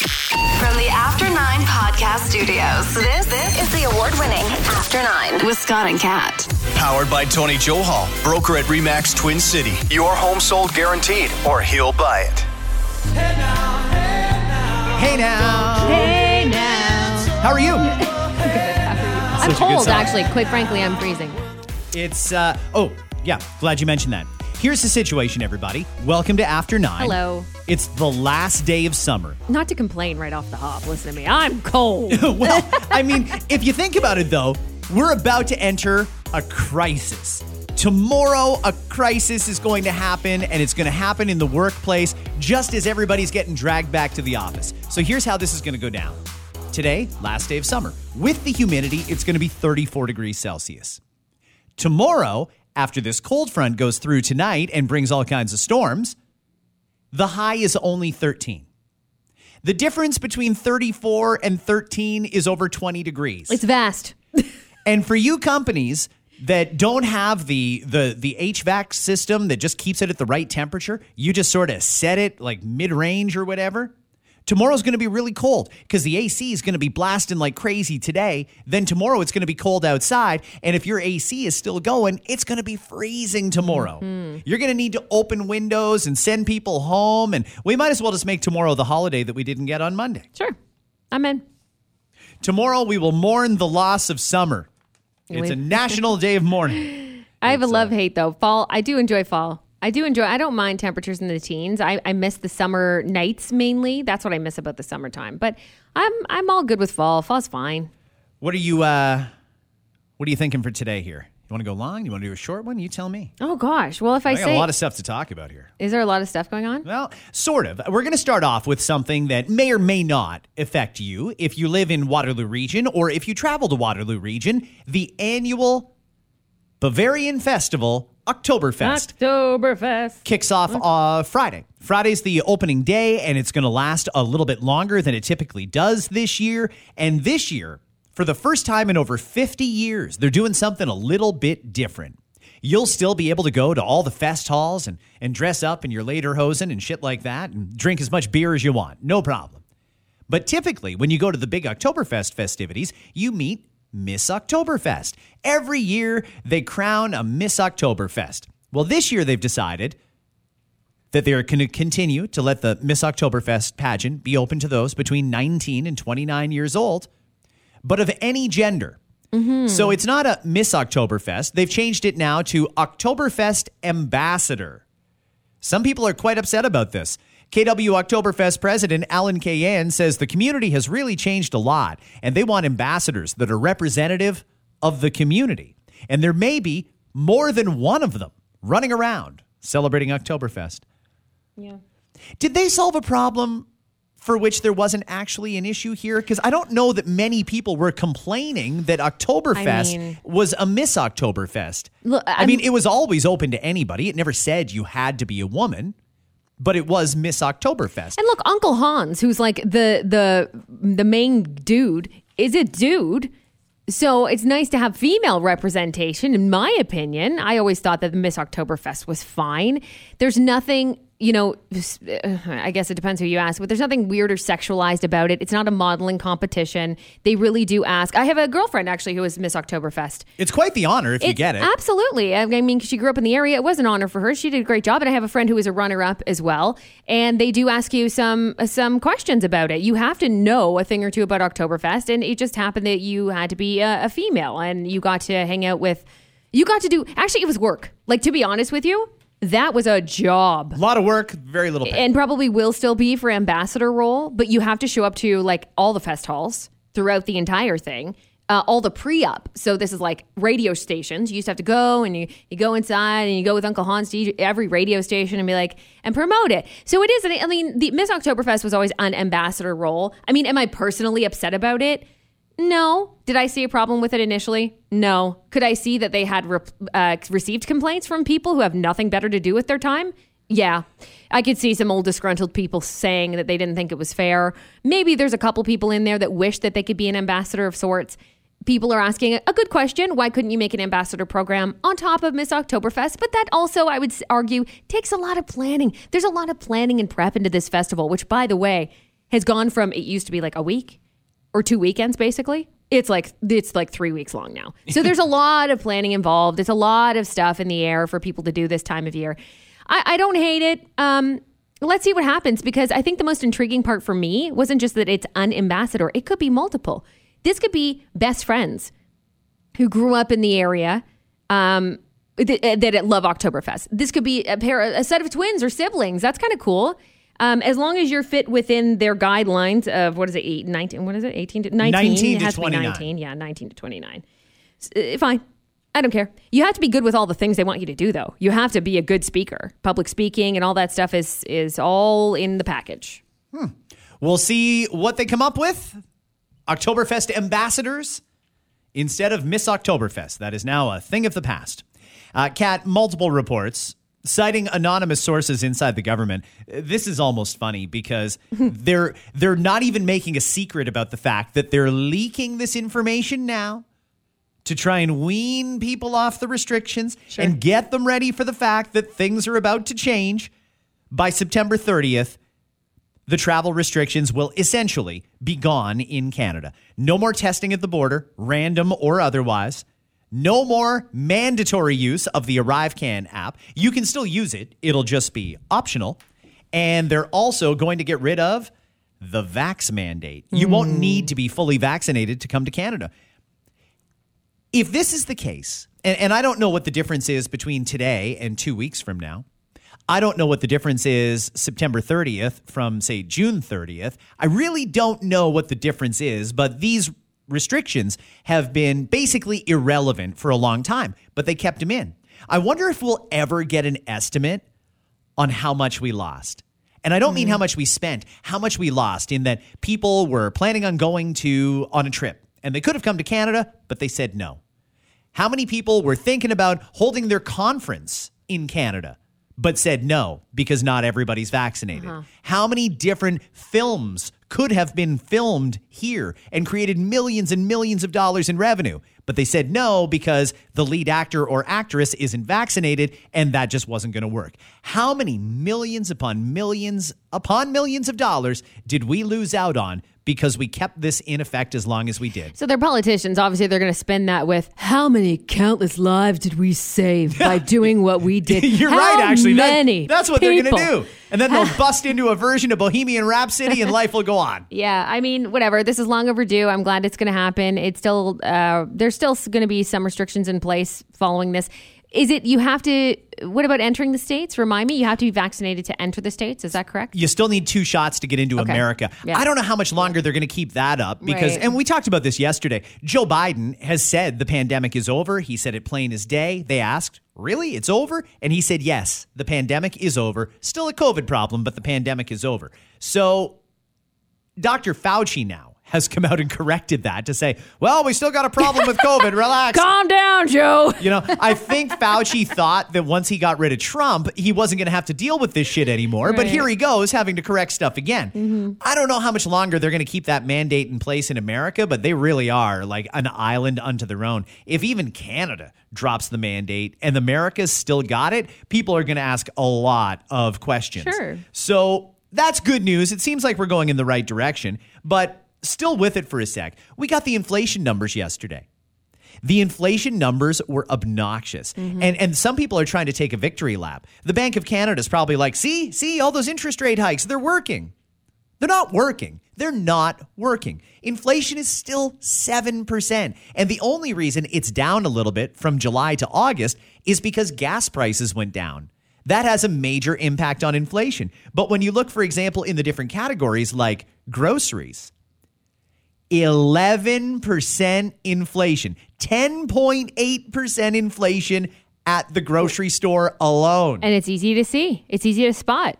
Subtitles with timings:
[0.00, 5.56] From the After Nine Podcast Studios, this, this is the award winning After Nine with
[5.58, 6.46] Scott and Kat.
[6.74, 9.72] Powered by Tony Johal, broker at Remax Twin City.
[9.92, 12.40] Your home sold guaranteed, or he'll buy it.
[15.00, 15.86] Hey now.
[15.88, 17.16] Hey now.
[17.40, 17.74] How are you?
[17.76, 19.94] I'm Such a good cold, song.
[19.94, 20.24] actually.
[20.24, 21.32] Quite frankly, I'm freezing.
[21.94, 22.92] It's uh oh,
[23.26, 24.26] yeah, glad you mentioned that.
[24.58, 25.84] Here's the situation, everybody.
[26.04, 27.02] Welcome to After Nine.
[27.02, 27.44] Hello.
[27.66, 29.36] It's the last day of summer.
[29.48, 30.86] Not to complain right off the hop.
[30.86, 31.26] Listen to me.
[31.26, 32.14] I'm cold.
[32.38, 34.54] well, I mean, if you think about it though,
[34.94, 37.42] we're about to enter a crisis.
[37.74, 42.14] Tomorrow, a crisis is going to happen, and it's going to happen in the workplace
[42.38, 44.72] just as everybody's getting dragged back to the office.
[44.88, 46.16] So here's how this is going to go down.
[46.72, 47.92] Today, last day of summer.
[48.14, 51.00] With the humidity, it's going to be 34 degrees Celsius.
[51.76, 56.14] Tomorrow, after this cold front goes through tonight and brings all kinds of storms,
[57.10, 58.66] the high is only 13.
[59.64, 63.50] The difference between 34 and 13 is over 20 degrees.
[63.50, 64.14] it's vast.
[64.86, 66.08] and for you companies
[66.42, 70.48] that don't have the the the HVAC system that just keeps it at the right
[70.48, 73.94] temperature, you just sort of set it like mid-range or whatever.
[74.46, 77.56] Tomorrow's going to be really cold because the AC is going to be blasting like
[77.56, 78.46] crazy today.
[78.64, 80.42] Then tomorrow it's going to be cold outside.
[80.62, 83.98] And if your AC is still going, it's going to be freezing tomorrow.
[84.44, 87.34] You're going to need to open windows and send people home.
[87.34, 89.96] And we might as well just make tomorrow the holiday that we didn't get on
[89.96, 90.30] Monday.
[90.36, 90.56] Sure.
[91.10, 91.42] I'm in.
[92.40, 94.68] Tomorrow we will mourn the loss of summer.
[95.28, 97.24] It's a national day of mourning.
[97.42, 98.32] I have a It's, uh, love hate though.
[98.32, 98.66] Fall.
[98.70, 99.65] I do enjoy fall.
[99.86, 100.24] I do enjoy.
[100.24, 101.80] I don't mind temperatures in the teens.
[101.80, 104.02] I, I miss the summer nights mainly.
[104.02, 105.36] That's what I miss about the summertime.
[105.36, 105.56] But
[105.94, 107.22] I'm I'm all good with fall.
[107.22, 107.90] Fall's fine.
[108.40, 109.26] What are you uh
[110.16, 111.28] what are you thinking for today here?
[111.48, 112.04] You want to go long?
[112.04, 112.80] You want to do a short one?
[112.80, 113.32] You tell me.
[113.40, 114.00] Oh gosh.
[114.00, 115.70] Well, if I, I got say, a lot of stuff to talk about here.
[115.78, 116.82] is there a lot of stuff going on?
[116.82, 117.80] Well, sort of.
[117.86, 121.56] We're going to start off with something that may or may not affect you if
[121.56, 125.95] you live in Waterloo Region or if you travel to Waterloo Region, the annual
[126.78, 129.14] Bavarian Festival, Oktoberfest.
[129.14, 130.24] Oktoberfest.
[130.24, 131.64] kicks off uh, Friday.
[131.80, 135.24] Friday's the opening day, and it's going to last a little bit longer than it
[135.24, 136.70] typically does this year.
[136.96, 137.80] And this year,
[138.12, 142.18] for the first time in over 50 years, they're doing something a little bit different.
[142.60, 145.84] You'll still be able to go to all the fest halls and, and dress up
[145.84, 149.02] in your lederhosen and shit like that and drink as much beer as you want.
[149.02, 149.62] No problem.
[150.28, 153.64] But typically, when you go to the big Oktoberfest festivities, you meet
[153.96, 155.14] Miss Oktoberfest.
[155.42, 158.46] Every year, they crown a Miss Oktoberfest.
[158.72, 159.96] Well, this year, they've decided
[161.12, 164.92] that they're going to continue to let the Miss Oktoberfest pageant be open to those
[164.92, 167.08] between 19 and 29 years old,
[167.82, 168.98] but of any gender.
[169.32, 169.68] Mm-hmm.
[169.68, 171.52] So it's not a Miss Oktoberfest.
[171.52, 174.86] They've changed it now to Oktoberfest Ambassador.
[175.60, 177.18] Some people are quite upset about this.
[177.52, 182.44] KW Oktoberfest president Alan Kayan says the community has really changed a lot and they
[182.44, 184.44] want ambassadors that are representative
[184.82, 185.76] of the community.
[186.08, 188.30] And there may be more than one of them
[188.62, 190.80] running around celebrating Oktoberfest.
[191.56, 191.78] Yeah.
[192.38, 193.66] Did they solve a problem
[194.20, 196.20] for which there wasn't actually an issue here?
[196.20, 200.66] Because I don't know that many people were complaining that Oktoberfest I mean- was a
[200.66, 201.88] Miss Oktoberfest.
[202.02, 204.08] Look, I mean, it was always open to anybody.
[204.08, 205.94] It never said you had to be a woman,
[206.58, 208.18] but it was Miss Oktoberfest.
[208.18, 213.30] And look, Uncle Hans, who's like the the the main dude, is a dude.
[213.88, 217.38] So it's nice to have female representation, in my opinion.
[217.38, 219.80] I always thought that Miss Oktoberfest was fine.
[220.18, 224.08] There's nothing, you know, uh, I guess it depends who you ask, but there's nothing
[224.08, 225.40] weird or sexualized about it.
[225.40, 226.96] It's not a modeling competition.
[227.22, 228.14] They really do ask.
[228.14, 230.24] I have a girlfriend actually who was Miss Oktoberfest.
[230.36, 231.62] It's quite the honor if you get it.
[231.62, 232.36] Absolutely.
[232.36, 233.56] I mean, she grew up in the area.
[233.56, 234.34] It was an honor for her.
[234.34, 235.00] She did a great job.
[235.00, 236.78] And I have a friend who was a runner-up as well.
[237.08, 239.80] And they do ask you some some questions about it.
[239.80, 242.12] You have to know a thing or two about Oktoberfest.
[242.12, 245.22] And it just happened that you had to be a, a female and you got
[245.22, 246.04] to hang out with.
[246.52, 247.04] You got to do.
[247.16, 247.92] Actually, it was work.
[248.06, 249.08] Like to be honest with you,
[249.50, 252.04] that was a job a lot of work, very little pay.
[252.04, 255.40] and probably will still be for ambassador role, but you have to show up to
[255.40, 258.14] like all the fest halls throughout the entire thing.
[258.48, 259.48] Uh, all the pre-up.
[259.56, 261.32] So this is like radio stations.
[261.32, 263.64] You used to have to go and you, you go inside and you go with
[263.64, 266.64] Uncle Hans to every radio station and be like and promote it.
[266.84, 267.24] So it is.
[267.42, 270.14] I mean, the Miss Oktoberfest was always an ambassador role.
[270.28, 272.06] I mean, am I personally upset about it?
[272.58, 273.14] No.
[273.26, 274.76] Did I see a problem with it initially?
[274.90, 275.42] No.
[275.50, 276.58] Could I see that they had re-
[276.94, 280.12] uh, received complaints from people who have nothing better to do with their time?
[280.48, 280.82] Yeah.
[281.30, 284.54] I could see some old disgruntled people saying that they didn't think it was fair.
[284.84, 287.66] Maybe there's a couple people in there that wish that they could be an ambassador
[287.66, 288.16] of sorts.
[288.64, 290.16] People are asking a good question.
[290.16, 293.18] Why couldn't you make an ambassador program on top of Miss Oktoberfest?
[293.18, 295.92] But that also, I would argue, takes a lot of planning.
[296.10, 298.90] There's a lot of planning and prep into this festival, which, by the way,
[299.30, 301.00] has gone from it used to be like a week
[301.56, 304.74] or two weekends basically it's like it's like three weeks long now.
[304.90, 306.60] So there's a lot of planning involved.
[306.60, 309.14] It's a lot of stuff in the air for people to do this time of
[309.14, 309.36] year.
[309.88, 310.86] I, I don't hate it.
[310.98, 311.40] Um,
[311.80, 314.94] let's see what happens because i think the most intriguing part for me wasn't just
[314.94, 317.04] that it's an ambassador it could be multiple.
[317.42, 318.92] This could be best friends
[319.76, 321.04] who grew up in the area
[321.50, 321.98] um,
[322.36, 323.88] that, that love oktoberfest.
[323.92, 326.22] This could be a pair a set of twins or siblings.
[326.22, 326.98] That's kind of cool
[327.40, 331.04] um, as long as you're fit within their guidelines of what is it, eight, 19,
[331.04, 331.92] what is it, 18 to 19?
[331.92, 332.82] 19 it to has 29.
[332.82, 334.24] To be 19, yeah, 19 to 29.
[334.94, 335.40] Uh, fine.
[335.94, 336.30] I don't care.
[336.52, 338.34] You have to be good with all the things they want you to do, though.
[338.38, 339.72] You have to be a good speaker.
[339.82, 343.24] Public speaking and all that stuff is is all in the package.
[344.20, 345.96] We'll see what they come up with.
[346.68, 348.22] Oktoberfest ambassadors
[348.92, 350.38] instead of Miss Oktoberfest.
[350.38, 351.84] That is now a thing of the past.
[352.34, 353.94] Uh, Kat, multiple reports
[354.26, 356.44] citing anonymous sources inside the government.
[356.66, 361.54] This is almost funny because they're they're not even making a secret about the fact
[361.54, 363.84] that they're leaking this information now
[364.64, 368.92] to try and wean people off the restrictions and get them ready for the fact
[368.94, 370.50] that things are about to change
[371.10, 372.36] by September 30th
[373.28, 376.72] the travel restrictions will essentially be gone in Canada.
[376.96, 379.84] No more testing at the border, random or otherwise.
[380.30, 383.58] No more mandatory use of the ArriveCan app.
[383.74, 386.18] You can still use it, it'll just be optional.
[386.72, 388.70] And they're also going to get rid of
[389.20, 390.44] the vax mandate.
[390.50, 390.98] You won't mm.
[390.98, 393.10] need to be fully vaccinated to come to Canada.
[394.72, 397.84] If this is the case, and, and I don't know what the difference is between
[397.84, 399.44] today and two weeks from now,
[400.08, 404.16] I don't know what the difference is September 30th from, say, June 30th.
[404.38, 407.10] I really don't know what the difference is, but these
[407.48, 412.14] restrictions have been basically irrelevant for a long time, but they kept them in.
[412.48, 414.62] I wonder if we'll ever get an estimate
[415.38, 416.62] on how much we lost.
[417.04, 417.60] And I don't mean how mm.
[417.60, 421.86] much we spent, how much we lost in that people were planning on going to
[421.92, 424.58] on a trip and they could have come to Canada, but they said no.
[425.30, 429.18] How many people were thinking about holding their conference in Canada,
[429.56, 432.08] but said no because not everybody's vaccinated?
[432.08, 432.22] Uh-huh.
[432.42, 438.12] How many different films could have been filmed here and created millions and millions of
[438.12, 439.00] dollars in revenue?
[439.26, 443.88] But they said no because the lead actor or actress isn't vaccinated and that just
[443.88, 444.54] wasn't going to work.
[444.82, 450.58] How many millions upon millions upon millions of dollars did we lose out on because
[450.58, 452.58] we kept this in effect as long as we did?
[452.58, 453.38] So they're politicians.
[453.38, 457.56] Obviously, they're going to spend that with how many countless lives did we save by
[457.76, 458.64] doing what we did?
[458.64, 459.54] You're How right, actually.
[459.54, 461.06] That- Many that's what they're going to do.
[461.30, 464.66] And then they'll bust into a version of Bohemian Rhapsody and life will go on.
[464.70, 465.82] Yeah, I mean, whatever.
[465.82, 466.68] This is long overdue.
[466.68, 467.78] I'm glad it's going to happen.
[467.78, 471.68] It's still uh, there's still going to be some restrictions in place following this.
[472.12, 473.16] Is it you have to?
[473.42, 474.56] What about entering the states?
[474.56, 476.64] Remind me, you have to be vaccinated to enter the states.
[476.64, 477.14] Is that correct?
[477.14, 478.72] You still need two shots to get into Okay.
[478.72, 479.10] America.
[479.24, 479.36] Yeah.
[479.38, 481.62] I don't know how much longer they're going to keep that up because, Right.
[481.64, 482.82] and we talked about this yesterday.
[483.04, 485.40] Joe Biden has said the pandemic is over.
[485.40, 486.64] He said it plain as day.
[486.66, 487.76] They asked, Really?
[487.76, 488.24] It's over?
[488.40, 490.50] And he said, Yes, the pandemic is over.
[490.60, 492.70] Still a COVID problem, but the pandemic is over.
[492.98, 493.56] So
[494.58, 494.94] Dr.
[494.94, 498.50] Fauci now has come out and corrected that to say, Well, we still got a
[498.50, 499.32] problem with COVID.
[499.36, 499.78] Relax.
[499.78, 500.92] Calm down, Joe.
[501.00, 504.78] You know, I think Fauci thought that once he got rid of Trump, he wasn't
[504.78, 506.32] going to have to deal with this shit anymore.
[506.32, 506.46] But Right.
[506.46, 506.54] Mm-hmm.
[506.54, 508.76] here he goes having to correct stuff again.
[508.80, 511.36] I don't know how much longer they're going to keep that mandate in place in
[511.36, 514.44] America, but they really are like an island unto their own.
[514.66, 519.22] If even Canada drops the mandate and America's still got it, people are going to
[519.22, 521.04] ask a lot of questions.
[521.14, 521.38] Sure.
[521.52, 523.12] So that's good news.
[523.12, 526.46] It seems like we're going in the right direction, but still with it for a
[526.46, 526.76] sec.
[526.96, 528.68] We got the inflation numbers yesterday.
[529.42, 531.72] The inflation numbers were obnoxious.
[531.74, 532.02] Mm-hmm.
[532.02, 534.06] And and some people are trying to take a victory lap.
[534.24, 537.38] The Bank of Canada is probably like, "See, see all those interest rate hikes, they're
[537.38, 537.92] working."
[538.58, 539.40] They're not working.
[539.56, 540.80] They're not working.
[541.02, 543.34] Inflation is still 7%.
[543.54, 547.50] And the only reason it's down a little bit from July to August is because
[547.50, 548.90] gas prices went down.
[549.26, 551.30] That has a major impact on inflation.
[551.52, 555.12] But when you look, for example, in the different categories like groceries,
[556.30, 561.68] 11% inflation, 10.8% inflation
[562.06, 564.00] at the grocery store alone.
[564.02, 565.04] And it's easy to see.
[565.08, 565.98] It's easy to spot.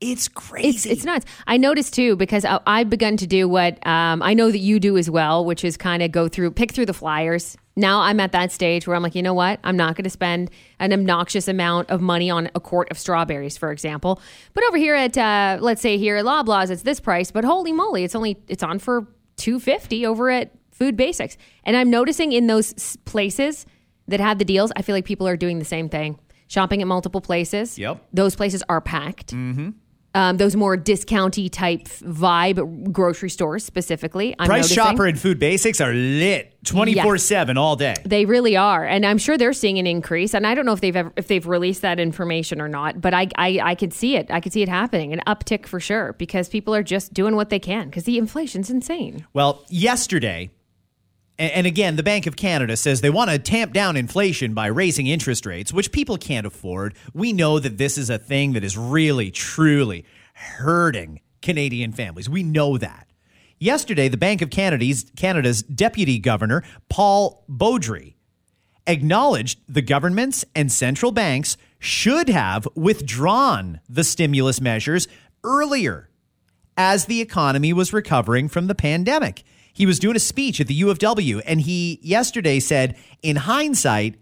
[0.00, 0.68] It's crazy.
[0.68, 1.24] It's it's nuts.
[1.46, 4.78] I noticed too because I, I've begun to do what um, I know that you
[4.78, 7.56] do as well, which is kind of go through, pick through the flyers.
[7.76, 9.58] Now I'm at that stage where I'm like, you know what?
[9.64, 13.56] I'm not going to spend an obnoxious amount of money on a quart of strawberries,
[13.56, 14.20] for example.
[14.52, 17.72] But over here at uh, let's say here at Loblaws, it's this price, but holy
[17.72, 22.32] moly, it's only it's on for two fifty over at Food Basics, and I'm noticing
[22.32, 23.66] in those places
[24.08, 26.86] that have the deals, I feel like people are doing the same thing, shopping at
[26.88, 27.78] multiple places.
[27.78, 28.04] Yep.
[28.12, 29.32] those places are packed.
[29.34, 29.70] Mm-hmm.
[30.14, 34.34] Um, those more discounty type vibe grocery stores specifically.
[34.38, 34.76] I'm Price noticing.
[34.76, 37.94] Chopper and Food Basics are lit 24 7 all day.
[38.04, 40.34] They really are, and I'm sure they're seeing an increase.
[40.34, 43.12] And I don't know if they've ever, if they've released that information or not, but
[43.12, 44.30] I, I I could see it.
[44.30, 47.50] I could see it happening, an uptick for sure, because people are just doing what
[47.50, 49.26] they can because the inflation's insane.
[49.32, 50.50] Well, yesterday,
[51.38, 55.06] and again, the Bank of Canada says they want to tamp down inflation by raising
[55.06, 56.94] interest rates, which people can't afford.
[57.12, 62.28] We know that this is a thing that is really, truly hurting Canadian families.
[62.28, 63.08] We know that.
[63.58, 68.14] Yesterday, the Bank of Canada's, Canada's Deputy Governor, Paul Beaudry,
[68.86, 75.08] acknowledged the governments and central banks should have withdrawn the stimulus measures
[75.42, 76.10] earlier
[76.76, 79.44] as the economy was recovering from the pandemic.
[79.74, 83.36] He was doing a speech at the U of W, and he yesterday said, in
[83.36, 84.14] hindsight,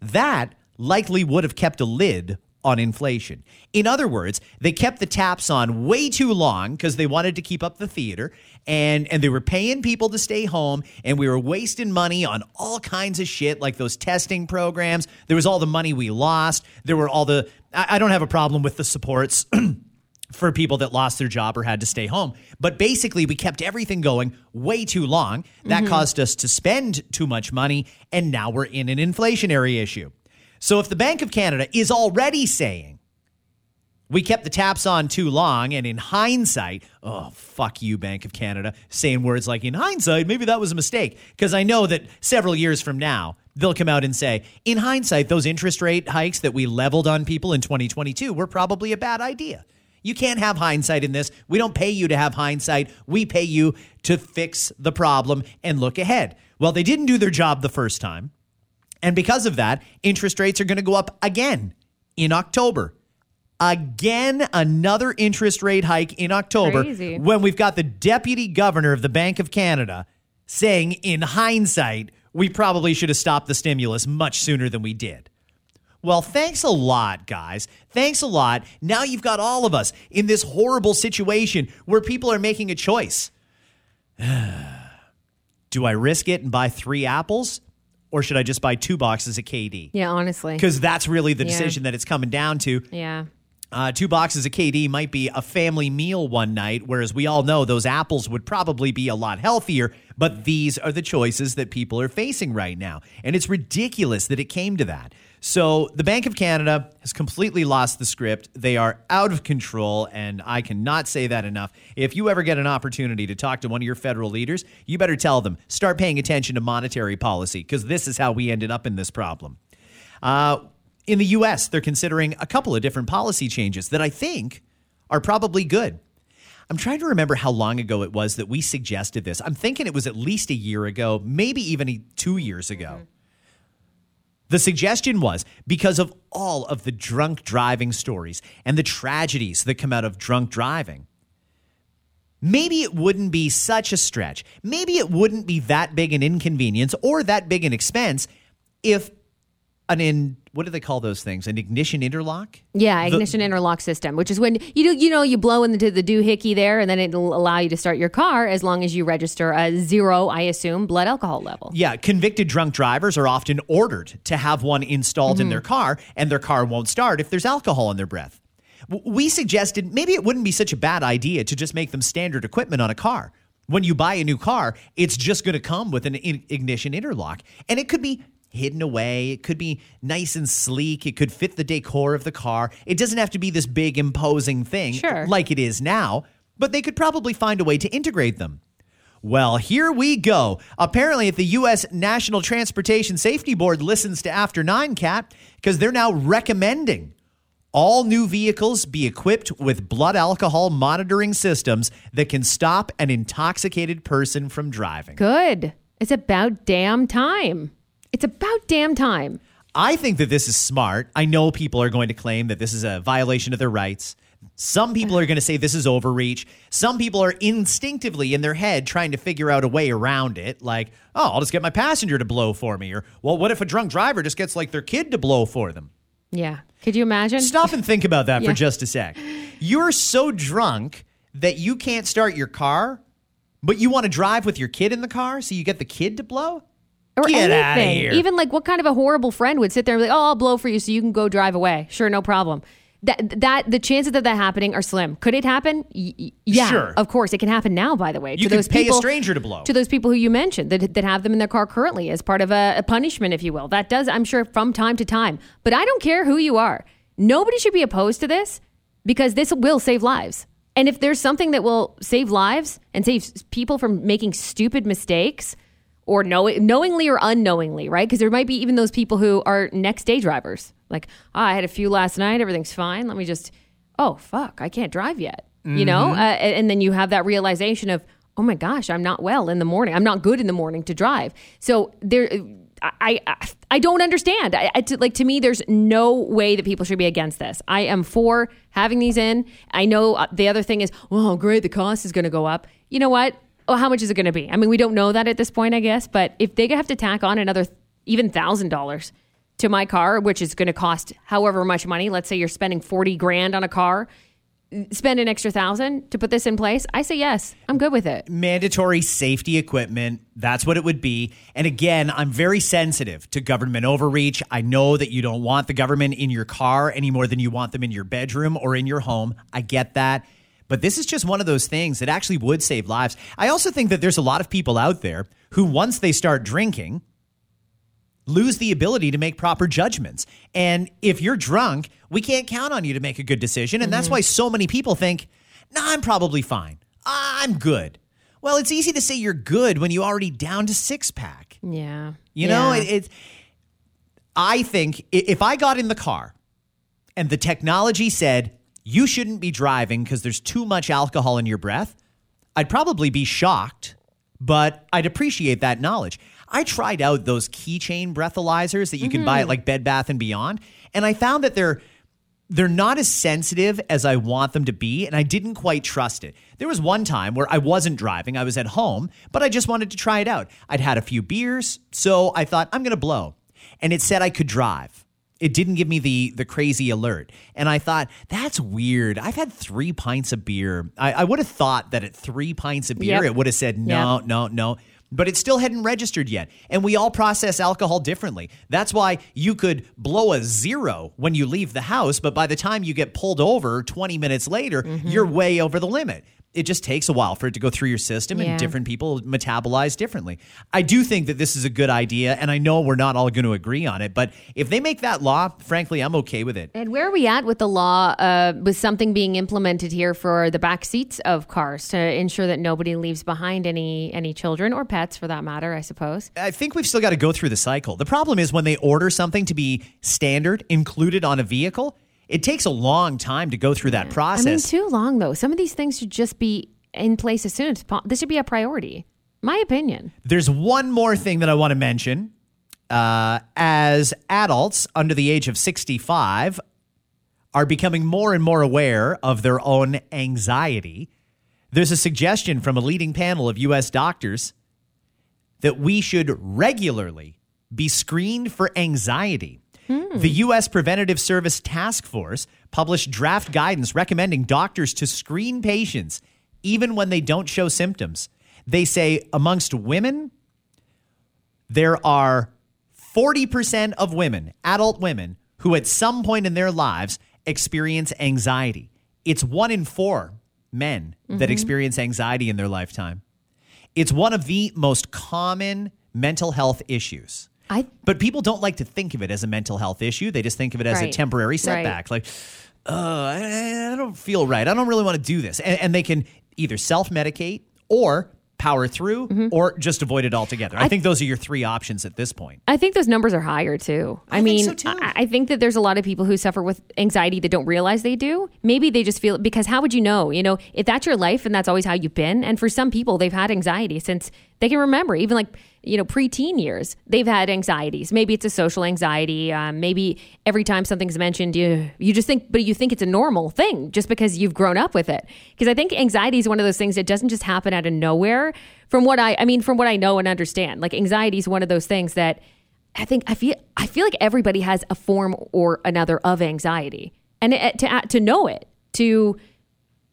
[0.00, 3.44] that likely would have kept a lid on inflation.
[3.72, 7.42] In other words, they kept the taps on way too long because they wanted to
[7.42, 8.32] keep up the theater
[8.66, 12.42] and and they were paying people to stay home and we were wasting money on
[12.56, 15.06] all kinds of shit like those testing programs.
[15.28, 16.66] There was all the money we lost.
[16.84, 19.46] There were all the I, I don't have a problem with the supports
[20.32, 22.34] for people that lost their job or had to stay home.
[22.58, 25.44] But basically, we kept everything going way too long.
[25.64, 25.88] That mm-hmm.
[25.88, 30.10] caused us to spend too much money, and now we're in an inflationary issue.
[30.58, 32.96] So if the Bank of Canada is already saying
[34.08, 38.32] we kept the taps on too long, and in hindsight, oh, fuck you, Bank of
[38.32, 41.18] Canada, saying words like, in hindsight, maybe that was a mistake.
[41.30, 45.28] Because I know that several years from now, they'll come out and say, in hindsight,
[45.28, 49.20] those interest rate hikes that we leveled on people in 2022 were probably a bad
[49.20, 49.64] idea.
[50.06, 51.32] You can't have hindsight in this.
[51.48, 52.90] We don't pay you to have hindsight.
[53.08, 56.36] We pay you to fix the problem and look ahead.
[56.60, 58.30] Well, they didn't do their job the first time.
[59.02, 61.74] And because of that, interest rates are going to go up again
[62.16, 62.94] in October.
[63.58, 67.18] Again, another interest rate hike in October Crazy.
[67.18, 70.06] when we've got the deputy governor of the Bank of Canada
[70.46, 75.30] saying, in hindsight, we probably should have stopped the stimulus much sooner than we did.
[76.06, 77.66] Well, thanks a lot, guys.
[77.90, 78.62] Thanks a lot.
[78.80, 82.76] Now you've got all of us in this horrible situation where people are making a
[82.76, 83.32] choice.
[85.70, 87.60] Do I risk it and buy three apples?
[88.12, 89.90] Or should I just buy two boxes of KD?
[89.94, 90.54] Yeah, honestly.
[90.54, 91.50] Because that's really the Yeah.
[91.50, 92.82] decision that it's coming down to.
[92.92, 93.24] Yeah.
[93.72, 97.42] Uh, two boxes of KD might be a family meal one night, whereas we all
[97.42, 99.92] know those apples would probably be a lot healthier.
[100.16, 103.00] But these are the choices that people are facing right now.
[103.24, 105.12] And it's ridiculous that it came to that.
[105.48, 108.48] So the Bank of Canada has completely lost the script.
[108.54, 111.72] They are out of control, and I cannot say that enough.
[111.94, 114.98] If you ever get an opportunity to talk to one of your federal leaders, you
[114.98, 118.72] better tell them start paying attention to monetary policy because this is how we ended
[118.72, 119.56] up in this problem.
[120.20, 120.64] Uh,
[121.06, 124.64] in the US, they're considering a couple of different policy changes that I think
[125.10, 126.00] are probably good.
[126.68, 129.40] I'm trying to remember how long ago it was that we suggested this.
[129.40, 133.02] I'm thinking it was at least a year ago, maybe even two years ago.
[134.48, 139.74] The suggestion was because of all of the drunk driving stories and the tragedies that
[139.74, 141.06] come out of drunk driving,
[142.40, 144.44] maybe it wouldn't be such a stretch.
[144.62, 148.28] Maybe it wouldn't be that big an inconvenience or that big an expense
[148.82, 149.10] if
[149.88, 151.46] an in what do they call those things?
[151.46, 152.58] An ignition interlock?
[152.72, 155.90] Yeah, The- ignition interlock system, which is when you do, you know, you blow into
[155.90, 158.96] the doohickey there, and then it'll allow you to start your car as long as
[158.96, 161.70] you register a zero, I assume, blood alcohol level.
[161.74, 165.50] Yeah, convicted drunk drivers are often ordered to have one installed in mm-hmm.
[165.50, 168.40] their car, and their car won't start if there's alcohol in their breath.
[168.88, 172.44] We suggested maybe it wouldn't be such a bad idea to just make them standard
[172.44, 173.32] equipment on a car.
[173.66, 176.94] When you buy a new car, it's just going to come with an in- ignition
[176.94, 178.22] interlock, and it could be
[178.56, 179.30] hidden away.
[179.30, 181.06] It could be nice and sleek.
[181.06, 182.70] It could fit the decor of the car.
[182.84, 185.26] It doesn't have to be this big, imposing thing Sure.
[185.26, 186.24] like it is now,
[186.58, 188.60] but they could probably find a way to integrate them.
[189.22, 190.60] Well, here we go.
[190.78, 191.84] Apparently, if the U.S.
[191.90, 197.12] National Transportation Safety Board listens to After Nine Kat, because they're now recommending
[197.72, 204.04] all new vehicles be equipped with blood alcohol monitoring systems that can stop an intoxicated
[204.04, 205.16] person from driving.
[205.16, 205.72] Good.
[205.98, 207.72] It's about damn time.
[208.16, 209.40] It's about damn time.
[209.74, 211.10] I think that this is smart.
[211.14, 214.16] I know people are going to claim that this is a violation of their rights.
[214.54, 216.46] Some people are going to say this is overreach.
[216.70, 220.62] Some people are instinctively in their head trying to figure out a way around it.
[220.62, 222.90] Like, oh, I'll just get my passenger to blow for me.
[222.94, 225.70] Or, well, what if a drunk driver just gets like their kid to blow for
[225.72, 225.90] them?
[226.30, 226.60] Yeah.
[226.82, 227.40] Could you imagine?
[227.42, 228.48] Stop and think about that Yeah.
[228.48, 229.18] for just a sec.
[229.58, 231.04] You're so drunk
[231.34, 233.02] that you can't start your car,
[233.62, 235.84] but you want to drive with your kid in the car, so you get the
[235.84, 236.62] kid to blow?
[237.16, 238.12] Or Get anything.
[238.12, 240.22] Even like what kind of a horrible friend would sit there and be like, "Oh,
[240.26, 242.62] I'll blow for you so you can go drive away." Sure, no problem.
[243.02, 245.16] That that the chances of that happening are slim.
[245.16, 245.84] Could it happen?
[245.94, 246.92] Y- yeah, Sure.
[246.96, 247.32] of course.
[247.32, 247.94] It can happen now.
[247.96, 249.62] By the way, You could pay a stranger to blow.
[249.64, 252.20] To those people who you mentioned that that have them in their car currently as
[252.20, 253.68] part of a, a punishment, if you will.
[253.68, 255.38] That does, I'm sure, from time to time.
[255.62, 256.84] But I don't care who you are.
[257.16, 258.60] Nobody should be opposed to this
[259.06, 260.46] because this will save lives.
[260.74, 265.56] And if there's something that will save lives and save people from making stupid mistakes
[266.06, 268.08] or know, knowingly or unknowingly, right?
[268.08, 270.72] Because there might be even those people who are next day drivers.
[270.88, 273.08] Like, oh, I had a few last night, everything's fine.
[273.08, 273.50] Let me just,
[273.98, 275.46] oh, fuck, I can't drive yet.
[275.64, 276.12] You know?
[276.12, 278.04] Uh, and then you have that realization of,
[278.36, 279.96] oh my gosh, I'm not well in the morning.
[279.96, 281.34] I'm not good in the morning to drive.
[281.58, 282.30] So there,
[282.82, 284.54] I, I, I don't understand.
[284.54, 287.60] I, I, to- like to me, there's no way that people should be against this.
[287.66, 289.44] I am for having these in.
[289.72, 292.46] I know uh, the other thing is, well, great, the cost is going to go
[292.46, 292.68] up.
[292.90, 293.34] You know what?
[293.68, 294.48] Well, how much is it going to be?
[294.50, 296.06] I mean, we don't know that at this point, I guess.
[296.06, 297.66] But if they have to tack on another
[298.04, 299.12] even thousand dollars
[299.58, 302.80] to my car, which is going to cost however much money, let's say you're spending
[302.80, 304.06] forty grand on a car,
[304.92, 306.86] spend an extra thousand to put this in place.
[306.92, 307.54] I say yes.
[307.68, 308.28] I'm good with it.
[308.28, 310.20] mandatory safety equipment.
[310.36, 311.32] That's what it would be.
[311.54, 314.42] And again, I'm very sensitive to government overreach.
[314.50, 317.50] I know that you don't want the government in your car any more than you
[317.50, 319.34] want them in your bedroom or in your home.
[319.52, 320.24] I get that.
[320.68, 323.16] But this is just one of those things that actually would save lives.
[323.38, 326.42] I also think that there's a lot of people out there who, once they start
[326.42, 327.02] drinking,
[328.26, 330.26] lose the ability to make proper judgments.
[330.54, 333.82] And if you're drunk, we can't count on you to make a good decision.
[333.82, 334.14] And that's mm-hmm.
[334.14, 335.28] why so many people think,
[335.72, 336.78] nah, I'm probably fine.
[337.04, 337.98] I'm good.
[338.42, 341.58] Well, it's easy to say you're good when you already down to six pack.
[341.62, 342.14] Yeah.
[342.34, 342.82] You know, Yeah.
[342.82, 343.08] it, it's.
[344.34, 346.34] I think if I got in the car
[347.16, 348.55] and the technology said
[348.88, 351.96] you shouldn't be driving because there's too much alcohol in your breath,
[352.54, 353.96] I'd probably be shocked,
[354.40, 356.20] but I'd appreciate that knowledge.
[356.48, 359.48] I tried out those keychain breathalyzers that you can buy at mm-hmm.
[359.48, 360.60] like Bed Bath and Beyond,
[360.94, 361.82] and I found that they're
[362.48, 366.22] they're not as sensitive as I want them to be, and I didn't quite trust
[366.22, 366.36] it.
[366.58, 369.66] There was one time where I wasn't driving, I was at home, but I just
[369.66, 370.48] wanted to try it out.
[370.68, 373.34] I'd had a few beers, so I thought, I'm gonna blow.
[373.82, 375.05] And it said I could drive.
[375.40, 377.30] It didn't give me the the crazy alert.
[377.54, 379.18] And I thought, that's weird.
[379.18, 380.90] I've had three pints of beer.
[380.96, 383.24] I, I would have thought that at three pints of beer, Yep.
[383.24, 384.26] it would have said no, Yep.
[384.26, 384.76] no, no.
[385.12, 386.48] But it still hadn't registered yet.
[386.68, 388.50] And we all process alcohol differently.
[388.70, 392.56] That's why you could blow a zero when you leave the house, but by the
[392.56, 395.06] time you get pulled over 20 minutes later, Mm-hmm.
[395.06, 396.24] you're way over the limit.
[396.56, 398.50] It just takes a while for it to go through your system, Yeah.
[398.52, 400.38] and different people metabolize differently.
[400.72, 403.28] I do think that this is a good idea, and I know we're not all
[403.30, 406.56] going to agree on it, but if they make that law, frankly, I'm okay with
[406.56, 406.70] it.
[406.74, 410.50] And where are we at with the law, uh, with something being implemented here for
[410.50, 414.84] the back seats of cars to ensure that nobody leaves behind any any children or
[414.86, 415.74] pets, for that matter?
[415.74, 416.30] I suppose.
[416.36, 417.96] I think we've still got to go through the cycle.
[417.96, 421.96] The problem is when they order something to be standard, included on a vehicle,
[422.28, 424.46] it takes a long time to go through that process.
[424.46, 425.34] I mean, too long though.
[425.34, 428.08] Some of these things should just be in place as soon as possible.
[428.08, 429.06] This should be a priority.
[429.42, 430.12] My opinion.
[430.24, 432.32] There's one more thing that I want to mention.
[432.88, 436.60] Uh, as adults under the age of 65
[437.52, 441.08] are becoming more and more aware of their own anxiety,
[441.70, 443.90] there's a suggestion from a leading panel of U.S.
[443.90, 444.52] doctors
[445.60, 447.38] that we should regularly
[447.74, 449.60] be screened for anxiety.
[449.86, 450.18] Hmm.
[450.18, 450.68] The U.S.
[450.68, 456.20] Preventative Service Task Force published draft guidance recommending doctors to screen patients
[456.62, 458.28] even when they don't show symptoms.
[458.66, 460.32] They say amongst women,
[461.68, 462.50] there are
[463.14, 468.90] 40% of women, adult women, who at some point in their lives experience anxiety.
[469.24, 470.34] It's one in four
[470.72, 471.52] men that mm-hmm.
[471.52, 473.22] experience anxiety in their lifetime.
[473.94, 477.48] It's one of the most common mental health issues.
[477.70, 480.30] I But people don't like to think of it as a mental health issue.
[480.30, 481.12] They just think of it as a Right.
[481.12, 481.60] temporary Right.
[481.60, 482.10] setback.
[482.10, 482.26] Like,
[482.86, 484.66] uh, I, I don't feel right.
[484.66, 485.60] I don't really want to do this.
[485.60, 486.24] And, and they can
[486.56, 489.48] either self medicate or power through Mm-hmm.
[489.52, 490.78] or just avoid it altogether.
[490.78, 492.62] I, think those are your three options at this point.
[492.66, 494.18] I think those numbers are higher too.
[494.30, 494.88] I, I think mean, so, too.
[494.88, 497.66] I, I think that there's a lot of people who suffer with anxiety that don't
[497.66, 498.48] realize they do.
[498.62, 500.30] Maybe they just feel it because how would you know?
[500.30, 502.90] You know, if that's your life and that's always how you've been, and for some
[502.90, 505.48] people, they've had anxiety since They can remember, even like,
[505.82, 508.10] you know, preteen years, they've had anxieties.
[508.10, 509.52] Maybe it's a social anxiety.
[509.52, 513.06] Um, maybe every time something's mentioned, you, you just think, but you think it's a
[513.06, 515.26] normal thing just because you've grown up with it.
[515.50, 517.92] Because I think anxiety is one of those things that doesn't just happen out of
[517.92, 518.52] nowhere.
[518.88, 521.62] From what I, I mean, from what I know and understand, like anxiety is one
[521.62, 522.40] of those things that
[522.96, 527.12] I think I feel, I feel like everybody has a form or another of anxiety.
[527.42, 529.36] And it, to, to know it, to,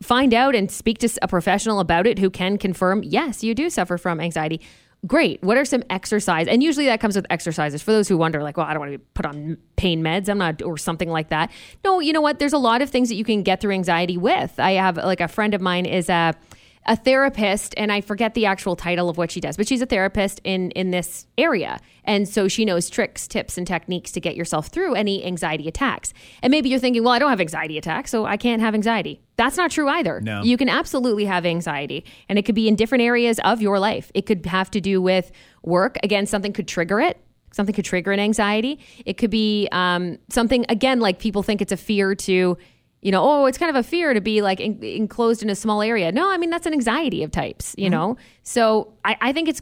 [0.03, 3.69] find out and speak to a professional about it who can confirm, yes, you do
[3.69, 4.61] suffer from anxiety.
[5.05, 5.43] Great.
[5.43, 6.47] What are some exercise?
[6.47, 7.81] And usually that comes with exercises.
[7.81, 10.29] For those who wonder, like, well, I don't want to be put on pain meds.
[10.29, 11.51] I'm not, or something like that.
[11.83, 12.39] No, you know what?
[12.39, 14.59] There's a lot of things that you can get through anxiety with.
[14.59, 16.33] I have, like, a friend of mine is a,
[16.85, 19.85] a therapist and I forget the actual title of what she does, but she's a
[19.85, 21.79] therapist in in this area.
[22.03, 26.13] And so she knows tricks, tips and techniques to get yourself through any anxiety attacks.
[26.41, 29.21] And maybe you're thinking, "Well, I don't have anxiety attacks, so I can't have anxiety."
[29.35, 30.21] That's not true either.
[30.21, 30.43] No.
[30.43, 34.11] You can absolutely have anxiety, and it could be in different areas of your life.
[34.13, 35.31] It could have to do with
[35.63, 35.97] work.
[36.03, 37.19] Again, something could trigger it.
[37.51, 38.79] Something could trigger an anxiety.
[39.05, 42.57] It could be um, something, again, like people think it's a fear to
[43.03, 45.55] you know, oh, it's kind of a fear to be like in, enclosed in a
[45.55, 46.11] small area.
[46.11, 47.91] No, I mean, that's an anxiety of types, you mm-hmm.
[47.91, 48.17] know?
[48.43, 49.61] So I, I think it's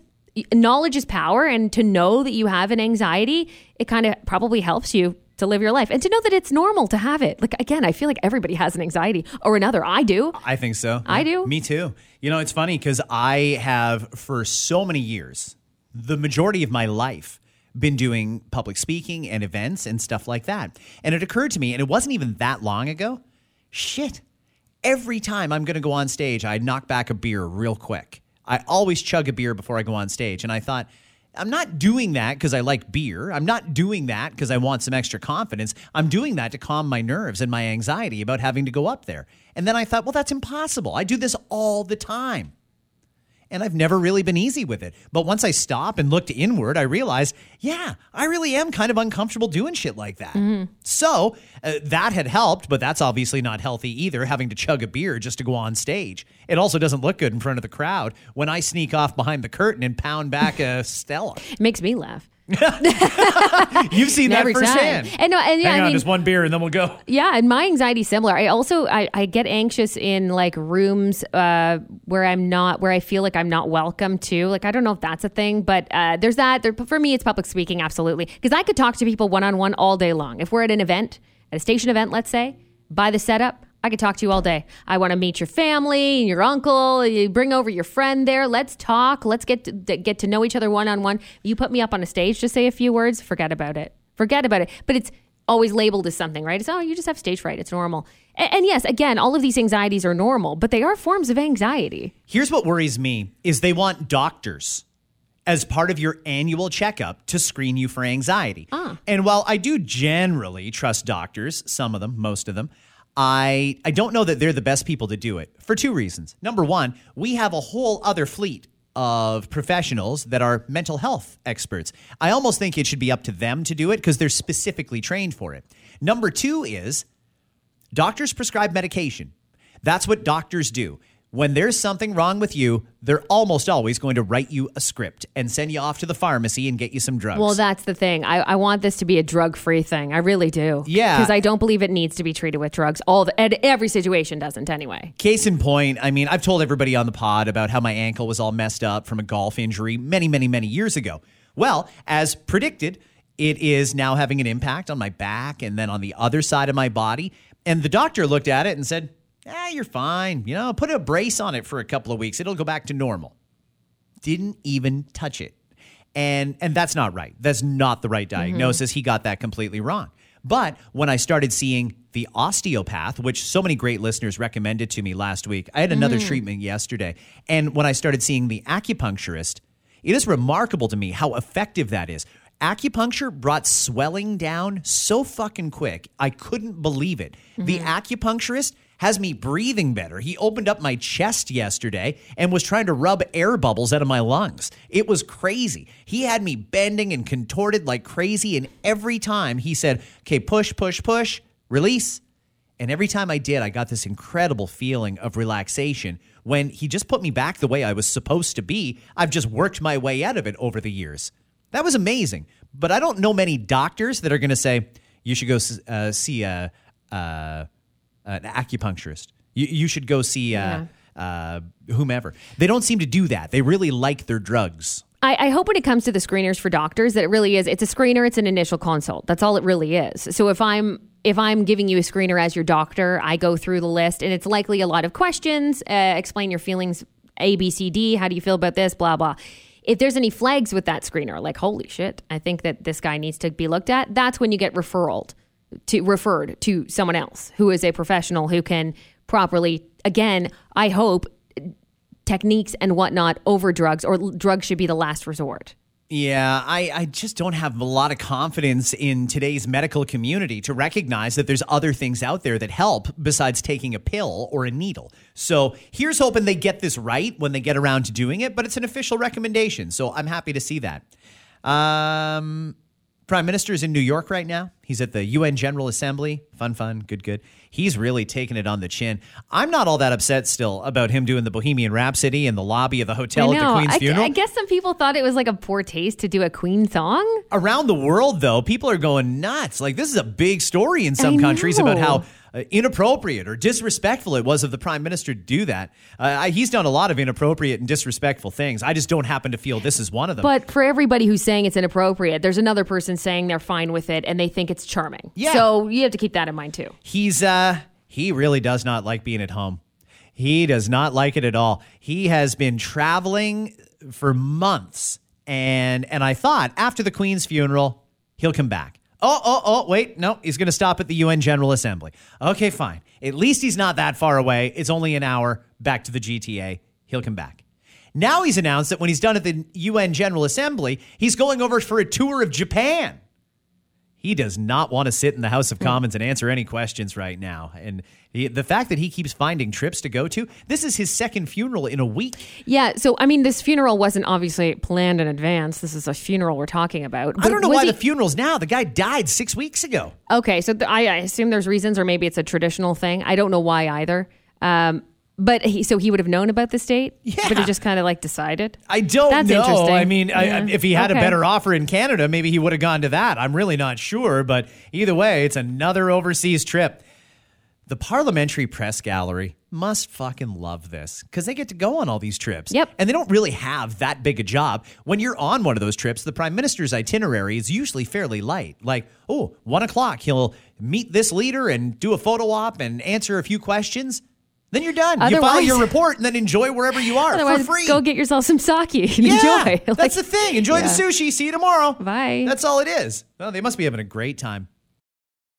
[0.53, 1.45] knowledge is power.
[1.45, 5.47] And to know that you have an anxiety, it kind of probably helps you to
[5.47, 7.41] live your life and to know that it's normal to have it.
[7.41, 9.83] Like, again, I feel like everybody has an anxiety or another.
[9.83, 10.31] I do.
[10.45, 11.03] I think so.
[11.05, 11.45] I do.
[11.45, 11.93] Me too.
[12.21, 15.55] You know, it's funny because I have for so many years,
[15.93, 17.39] the majority of my life,
[17.77, 20.77] been doing public speaking and events and stuff like that.
[21.03, 23.21] And it occurred to me, and it wasn't even that long ago,
[23.69, 24.21] shit.
[24.83, 28.21] Every time I'm going to go on stage, I knock back a beer real quick.
[28.45, 30.43] I always chug a beer before I go on stage.
[30.43, 30.89] And I thought,
[31.35, 33.31] I'm not doing that because I like beer.
[33.31, 35.73] I'm not doing that because I want some extra confidence.
[35.95, 39.05] I'm doing that to calm my nerves and my anxiety about having to go up
[39.05, 39.27] there.
[39.55, 40.95] And then I thought, well, that's impossible.
[40.95, 42.53] I do this all the time
[43.51, 44.95] and I've never really been easy with it.
[45.11, 48.97] But once I stop and looked inward, I realized, yeah, I really am kind of
[48.97, 50.33] uncomfortable doing shit like that.
[50.33, 50.71] Mm-hmm.
[50.83, 54.87] So uh, that had helped, but that's obviously not healthy either, having to chug a
[54.87, 56.25] beer just to go on stage.
[56.47, 59.43] It also doesn't look good in front of the crowd when I sneak off behind
[59.43, 61.35] the curtain and pound back a Stella.
[61.51, 62.30] It makes me laugh.
[63.91, 65.07] You've seen that firsthand.
[65.07, 65.17] Time.
[65.19, 66.97] And, no, and yeah, Hang I on, mean, just one beer and then we'll go.
[67.07, 68.35] Yeah, and my anxiety similar.
[68.35, 72.99] I also I, I get anxious in like rooms uh, where I'm not where I
[72.99, 74.47] feel like I'm not welcome to.
[74.47, 76.63] Like I don't know if that's a thing, but uh, there's that.
[76.63, 79.57] There, for me, it's public speaking, absolutely, because I could talk to people one on
[79.57, 80.39] one all day long.
[80.41, 81.19] If we're at an event,
[81.51, 82.57] at a station event, let's say,
[82.89, 84.65] by the setup, I could talk to you all day.
[84.87, 87.05] I want to meet your family and your uncle.
[87.05, 88.47] You bring over your friend there.
[88.47, 89.25] Let's talk.
[89.25, 91.19] Let's get to, get to know each other one on one.
[91.43, 93.21] You put me up on a stage to say a few words.
[93.21, 93.95] Forget about it.
[94.15, 94.69] Forget about it.
[94.85, 95.11] But it's
[95.47, 96.59] always labeled as something, right?
[96.59, 97.59] It's oh, you just have stage fright.
[97.59, 98.05] It's normal.
[98.35, 101.37] And, and yes, again, all of these anxieties are normal, but they are forms of
[101.37, 102.13] anxiety.
[102.25, 104.85] Here's what worries me: is they want doctors
[105.47, 108.67] as part of your annual checkup to screen you for anxiety.
[108.71, 108.99] Ah.
[109.07, 112.69] And while I do generally trust doctors, some of them, most of them,
[113.23, 116.35] I I don't know that they're the best people to do it for two reasons.
[116.41, 121.93] Number one, we have a whole other fleet of professionals that are mental health experts.
[122.19, 125.01] I almost think it should be up to them to do it because they're specifically
[125.01, 125.63] trained for it.
[126.01, 127.05] Number two is
[127.93, 129.33] doctors prescribe medication.
[129.83, 130.99] That's what doctors do
[131.31, 135.25] when there's something wrong with you, they're almost always going to write you a script
[135.33, 137.39] and send you off to the pharmacy and get you some drugs.
[137.39, 138.25] Well, that's the thing.
[138.25, 140.13] I, I want this to be a drug free thing.
[140.13, 140.83] I really do.
[140.85, 141.17] Yeah.
[141.17, 143.01] Because I don't believe it needs to be treated with drugs.
[143.07, 145.13] All the, and every situation doesn't anyway.
[145.17, 148.27] Case in point, I mean, I've told everybody on the pod about how my ankle
[148.27, 151.21] was all messed up from a golf injury many, many, many years ago.
[151.55, 152.99] Well, as predicted,
[153.37, 156.67] it is now having an impact on my back and then on the other side
[156.67, 157.31] of my body.
[157.65, 159.13] And the doctor looked at it and said,
[159.47, 160.43] ah, you're fine.
[160.45, 162.39] You know, put a brace on it for a couple of weeks.
[162.39, 163.35] It'll go back to normal.
[164.21, 165.55] Didn't even touch it.
[166.13, 167.35] And and that's not right.
[167.39, 168.41] That's not the right mm-hmm.
[168.41, 168.91] diagnosis.
[168.91, 168.95] Mm-hmm.
[168.95, 170.11] He got that completely wrong.
[170.43, 175.13] But when I started seeing the osteopath, which so many great listeners recommended to me
[175.13, 176.25] last week, I had another mm.
[176.25, 177.15] treatment yesterday.
[177.47, 179.59] And when I started seeing the acupuncturist,
[180.03, 182.25] it is remarkable to me how effective that is.
[182.59, 186.09] Acupuncture brought swelling down so fucking quick.
[186.19, 187.35] I couldn't believe it.
[187.53, 187.65] Mm-hmm.
[187.65, 190.19] The acupuncturist has me breathing better.
[190.19, 194.07] He opened up my chest yesterday and was trying to rub air bubbles out of
[194.07, 194.69] my lungs.
[194.89, 195.87] It was crazy.
[196.05, 198.57] He had me bending and contorted like crazy.
[198.57, 202.21] And every time he said, okay, push, push, push, release.
[202.79, 207.07] And every time I did, I got this incredible feeling of relaxation when he just
[207.07, 208.99] put me back the way I was supposed to be.
[209.17, 211.31] I've just worked my way out of it over the years.
[211.71, 212.45] That was amazing.
[212.71, 214.89] But I don't know many doctors that are going to say,
[215.23, 216.71] you should go uh, see a.
[217.11, 217.65] Uh,
[218.25, 219.27] an acupuncturist.
[219.53, 222.33] You, you should go see uh, uh, whomever.
[222.57, 223.51] They don't seem to do that.
[223.51, 225.03] They really like their drugs.
[225.23, 227.67] I, I hope when it comes to the screeners for doctors that it really is
[227.67, 230.99] it's a screener it's an initial consult that's all it really is so if i'm
[231.23, 234.33] if i'm giving you a screener as your doctor i go through the list and
[234.33, 237.03] it's likely a lot of questions uh, explain your feelings
[237.37, 239.35] a b c d how do you feel about this blah blah
[239.83, 243.19] if there's any flags with that screener like holy shit i think that this guy
[243.19, 245.35] needs to be looked at that's when you get referred
[245.87, 248.93] to referred to someone else who is a professional who can
[249.27, 251.25] properly again i hope
[252.25, 255.75] techniques and whatnot over drugs, or drugs should be the last resort.
[256.09, 260.73] Yeah, I, I just don't have a lot of confidence in today's medical community to
[260.73, 264.71] recognize that there's other things out there that help besides taking a pill or a
[264.71, 265.11] needle.
[265.33, 268.65] So here's hoping they get this right when they get around to doing it, but
[268.65, 269.89] it's an official recommendation.
[269.89, 271.03] So I'm happy to see that.
[271.63, 272.75] Um,
[273.27, 274.71] Prime Minister is in New York right now.
[274.83, 276.43] He's at the UN General Assembly.
[276.57, 277.41] Fun, fun, good, good.
[277.69, 279.21] He's really taking it on the chin.
[279.49, 282.99] I'm not all that upset still about him doing the Bohemian Rhapsody in the lobby
[282.99, 283.73] of the hotel at the.
[283.73, 284.25] Queen's I, funeral.
[284.25, 286.89] I guess some people thought it was like a poor taste to do a Queen
[286.89, 287.25] song.
[287.53, 289.79] Around the world, though, people are going nuts.
[289.79, 294.35] Like, this is a big story in some countries about how uh, inappropriate or disrespectful
[294.35, 295.91] it was of the prime minister to do that.
[296.19, 298.83] Uh, I, he's done a lot of inappropriate and disrespectful things.
[298.83, 300.43] I just don't happen to feel this is one of them.
[300.43, 304.25] But for everybody who's saying it's inappropriate, there's another person saying they're fine with it
[304.27, 305.31] and they think it's charming.
[305.35, 305.53] Yeah.
[305.53, 306.89] So you have to keep that in mind too.
[307.03, 309.79] he's uh he really does not like being at home.
[310.33, 311.81] He does not like it at all.
[311.99, 313.75] He has been traveling
[314.11, 318.03] for months and and I thought after the Queen's funeral,
[318.37, 318.99] he'll come back.
[319.21, 320.17] Oh, oh, oh, wait.
[320.17, 322.11] No, he's going to stop at the UN General Assembly.
[322.41, 323.01] Okay, fine.
[323.21, 324.73] At least he's not that far away.
[324.75, 326.79] It's only an hour back to the GTA.
[327.05, 327.63] He'll come back.
[328.13, 331.79] Now he's announced that when he's done at the UN General Assembly, he's going over
[331.79, 333.20] for a tour of Japan
[334.21, 337.17] he does not want to sit in the House of Commons and answer any questions
[337.17, 337.71] right now.
[337.75, 341.09] And he, the fact that he keeps finding trips to go to, this is his
[341.09, 342.35] second funeral in a week.
[342.65, 342.93] Yeah.
[342.97, 345.79] So, I mean, this funeral wasn't obviously planned in advance.
[345.79, 347.35] This is a funeral we're talking about.
[347.43, 348.57] I don't know why he- the funeral's now.
[348.57, 350.13] The guy died six weeks ago.
[350.29, 353.23] Okay, so th- I, I assume there's reasons, or maybe it's a traditional thing.
[353.23, 354.29] I don't know why either.
[354.61, 355.03] Um,
[355.43, 357.47] but he, so he would have known about this date, Yeah.
[357.49, 358.77] but he just kind of like decided.
[358.87, 359.59] I don't That's know.
[359.61, 359.95] interesting.
[359.95, 360.65] I mean, I, Yeah.
[360.69, 361.19] if he had Okay.
[361.19, 363.39] a better offer in Canada, maybe he would have gone to that.
[363.39, 364.43] I'm really not sure.
[364.43, 367.01] But either way, it's another overseas trip.
[367.87, 372.19] The Parliamentary Press Gallery must fucking love this because they get to go on all
[372.19, 372.71] these trips.
[372.73, 372.89] Yep.
[372.97, 374.85] And they don't really have that big a job.
[375.03, 378.77] When you're on one of those trips, the Prime Minister's itinerary is usually fairly light.
[378.81, 383.39] Like, oh, one o'clock, he'll meet this leader and do a photo op and answer
[383.39, 384.21] a few questions.
[384.71, 385.29] Then you're done.
[385.29, 387.87] you file your report and then enjoy wherever you are for free.
[387.87, 389.81] go get yourself some sake Yeah, enjoy.
[389.87, 390.55] Like- that's the thing.
[390.55, 390.83] Enjoy Yeah.
[390.83, 391.31] the sushi.
[391.31, 391.93] See you tomorrow.
[391.93, 392.45] Bye.
[392.47, 393.25] That's all it is.
[393.39, 394.67] Well, they must be having a great time.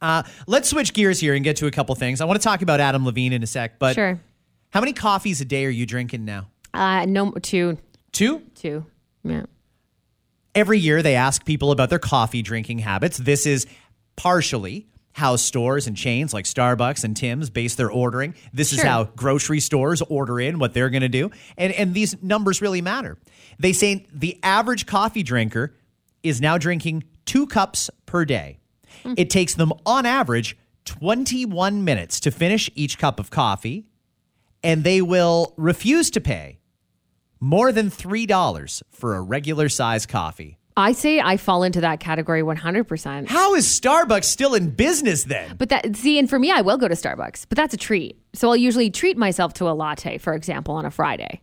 [0.00, 2.20] Uh, let's switch gears here and get to a couple things.
[2.20, 4.20] I want to talk about Adam Levine in a sec, but Sure.
[4.70, 6.48] how many coffees a day are you drinking now?
[6.74, 7.78] Uh, no, two,
[8.12, 8.42] Two?
[8.54, 8.84] two.
[9.24, 9.44] Yeah.
[10.54, 13.18] Every year they ask people about their coffee drinking habits.
[13.18, 13.66] This is
[14.16, 18.34] partially how stores and chains like Starbucks and Tim's base their ordering.
[18.52, 21.30] This is how grocery stores order in what they're going to do.
[21.56, 23.16] And and these numbers really matter.
[23.58, 25.74] They say the average coffee drinker
[26.22, 28.58] is now drinking 2 cups per day.
[29.06, 29.14] Mm-hmm.
[29.16, 33.86] It takes them on average 21 minutes to finish each cup of coffee
[34.62, 36.58] and they will refuse to pay
[37.40, 40.58] more than $3 for a regular size coffee.
[40.78, 43.28] I say I fall into that category 100%.
[43.28, 45.56] How is Starbucks still in business then?
[45.56, 48.18] But that, see, and for me, I will go to Starbucks, but that's a treat.
[48.34, 51.40] So I'll usually treat myself to a latte, for example, on a Friday.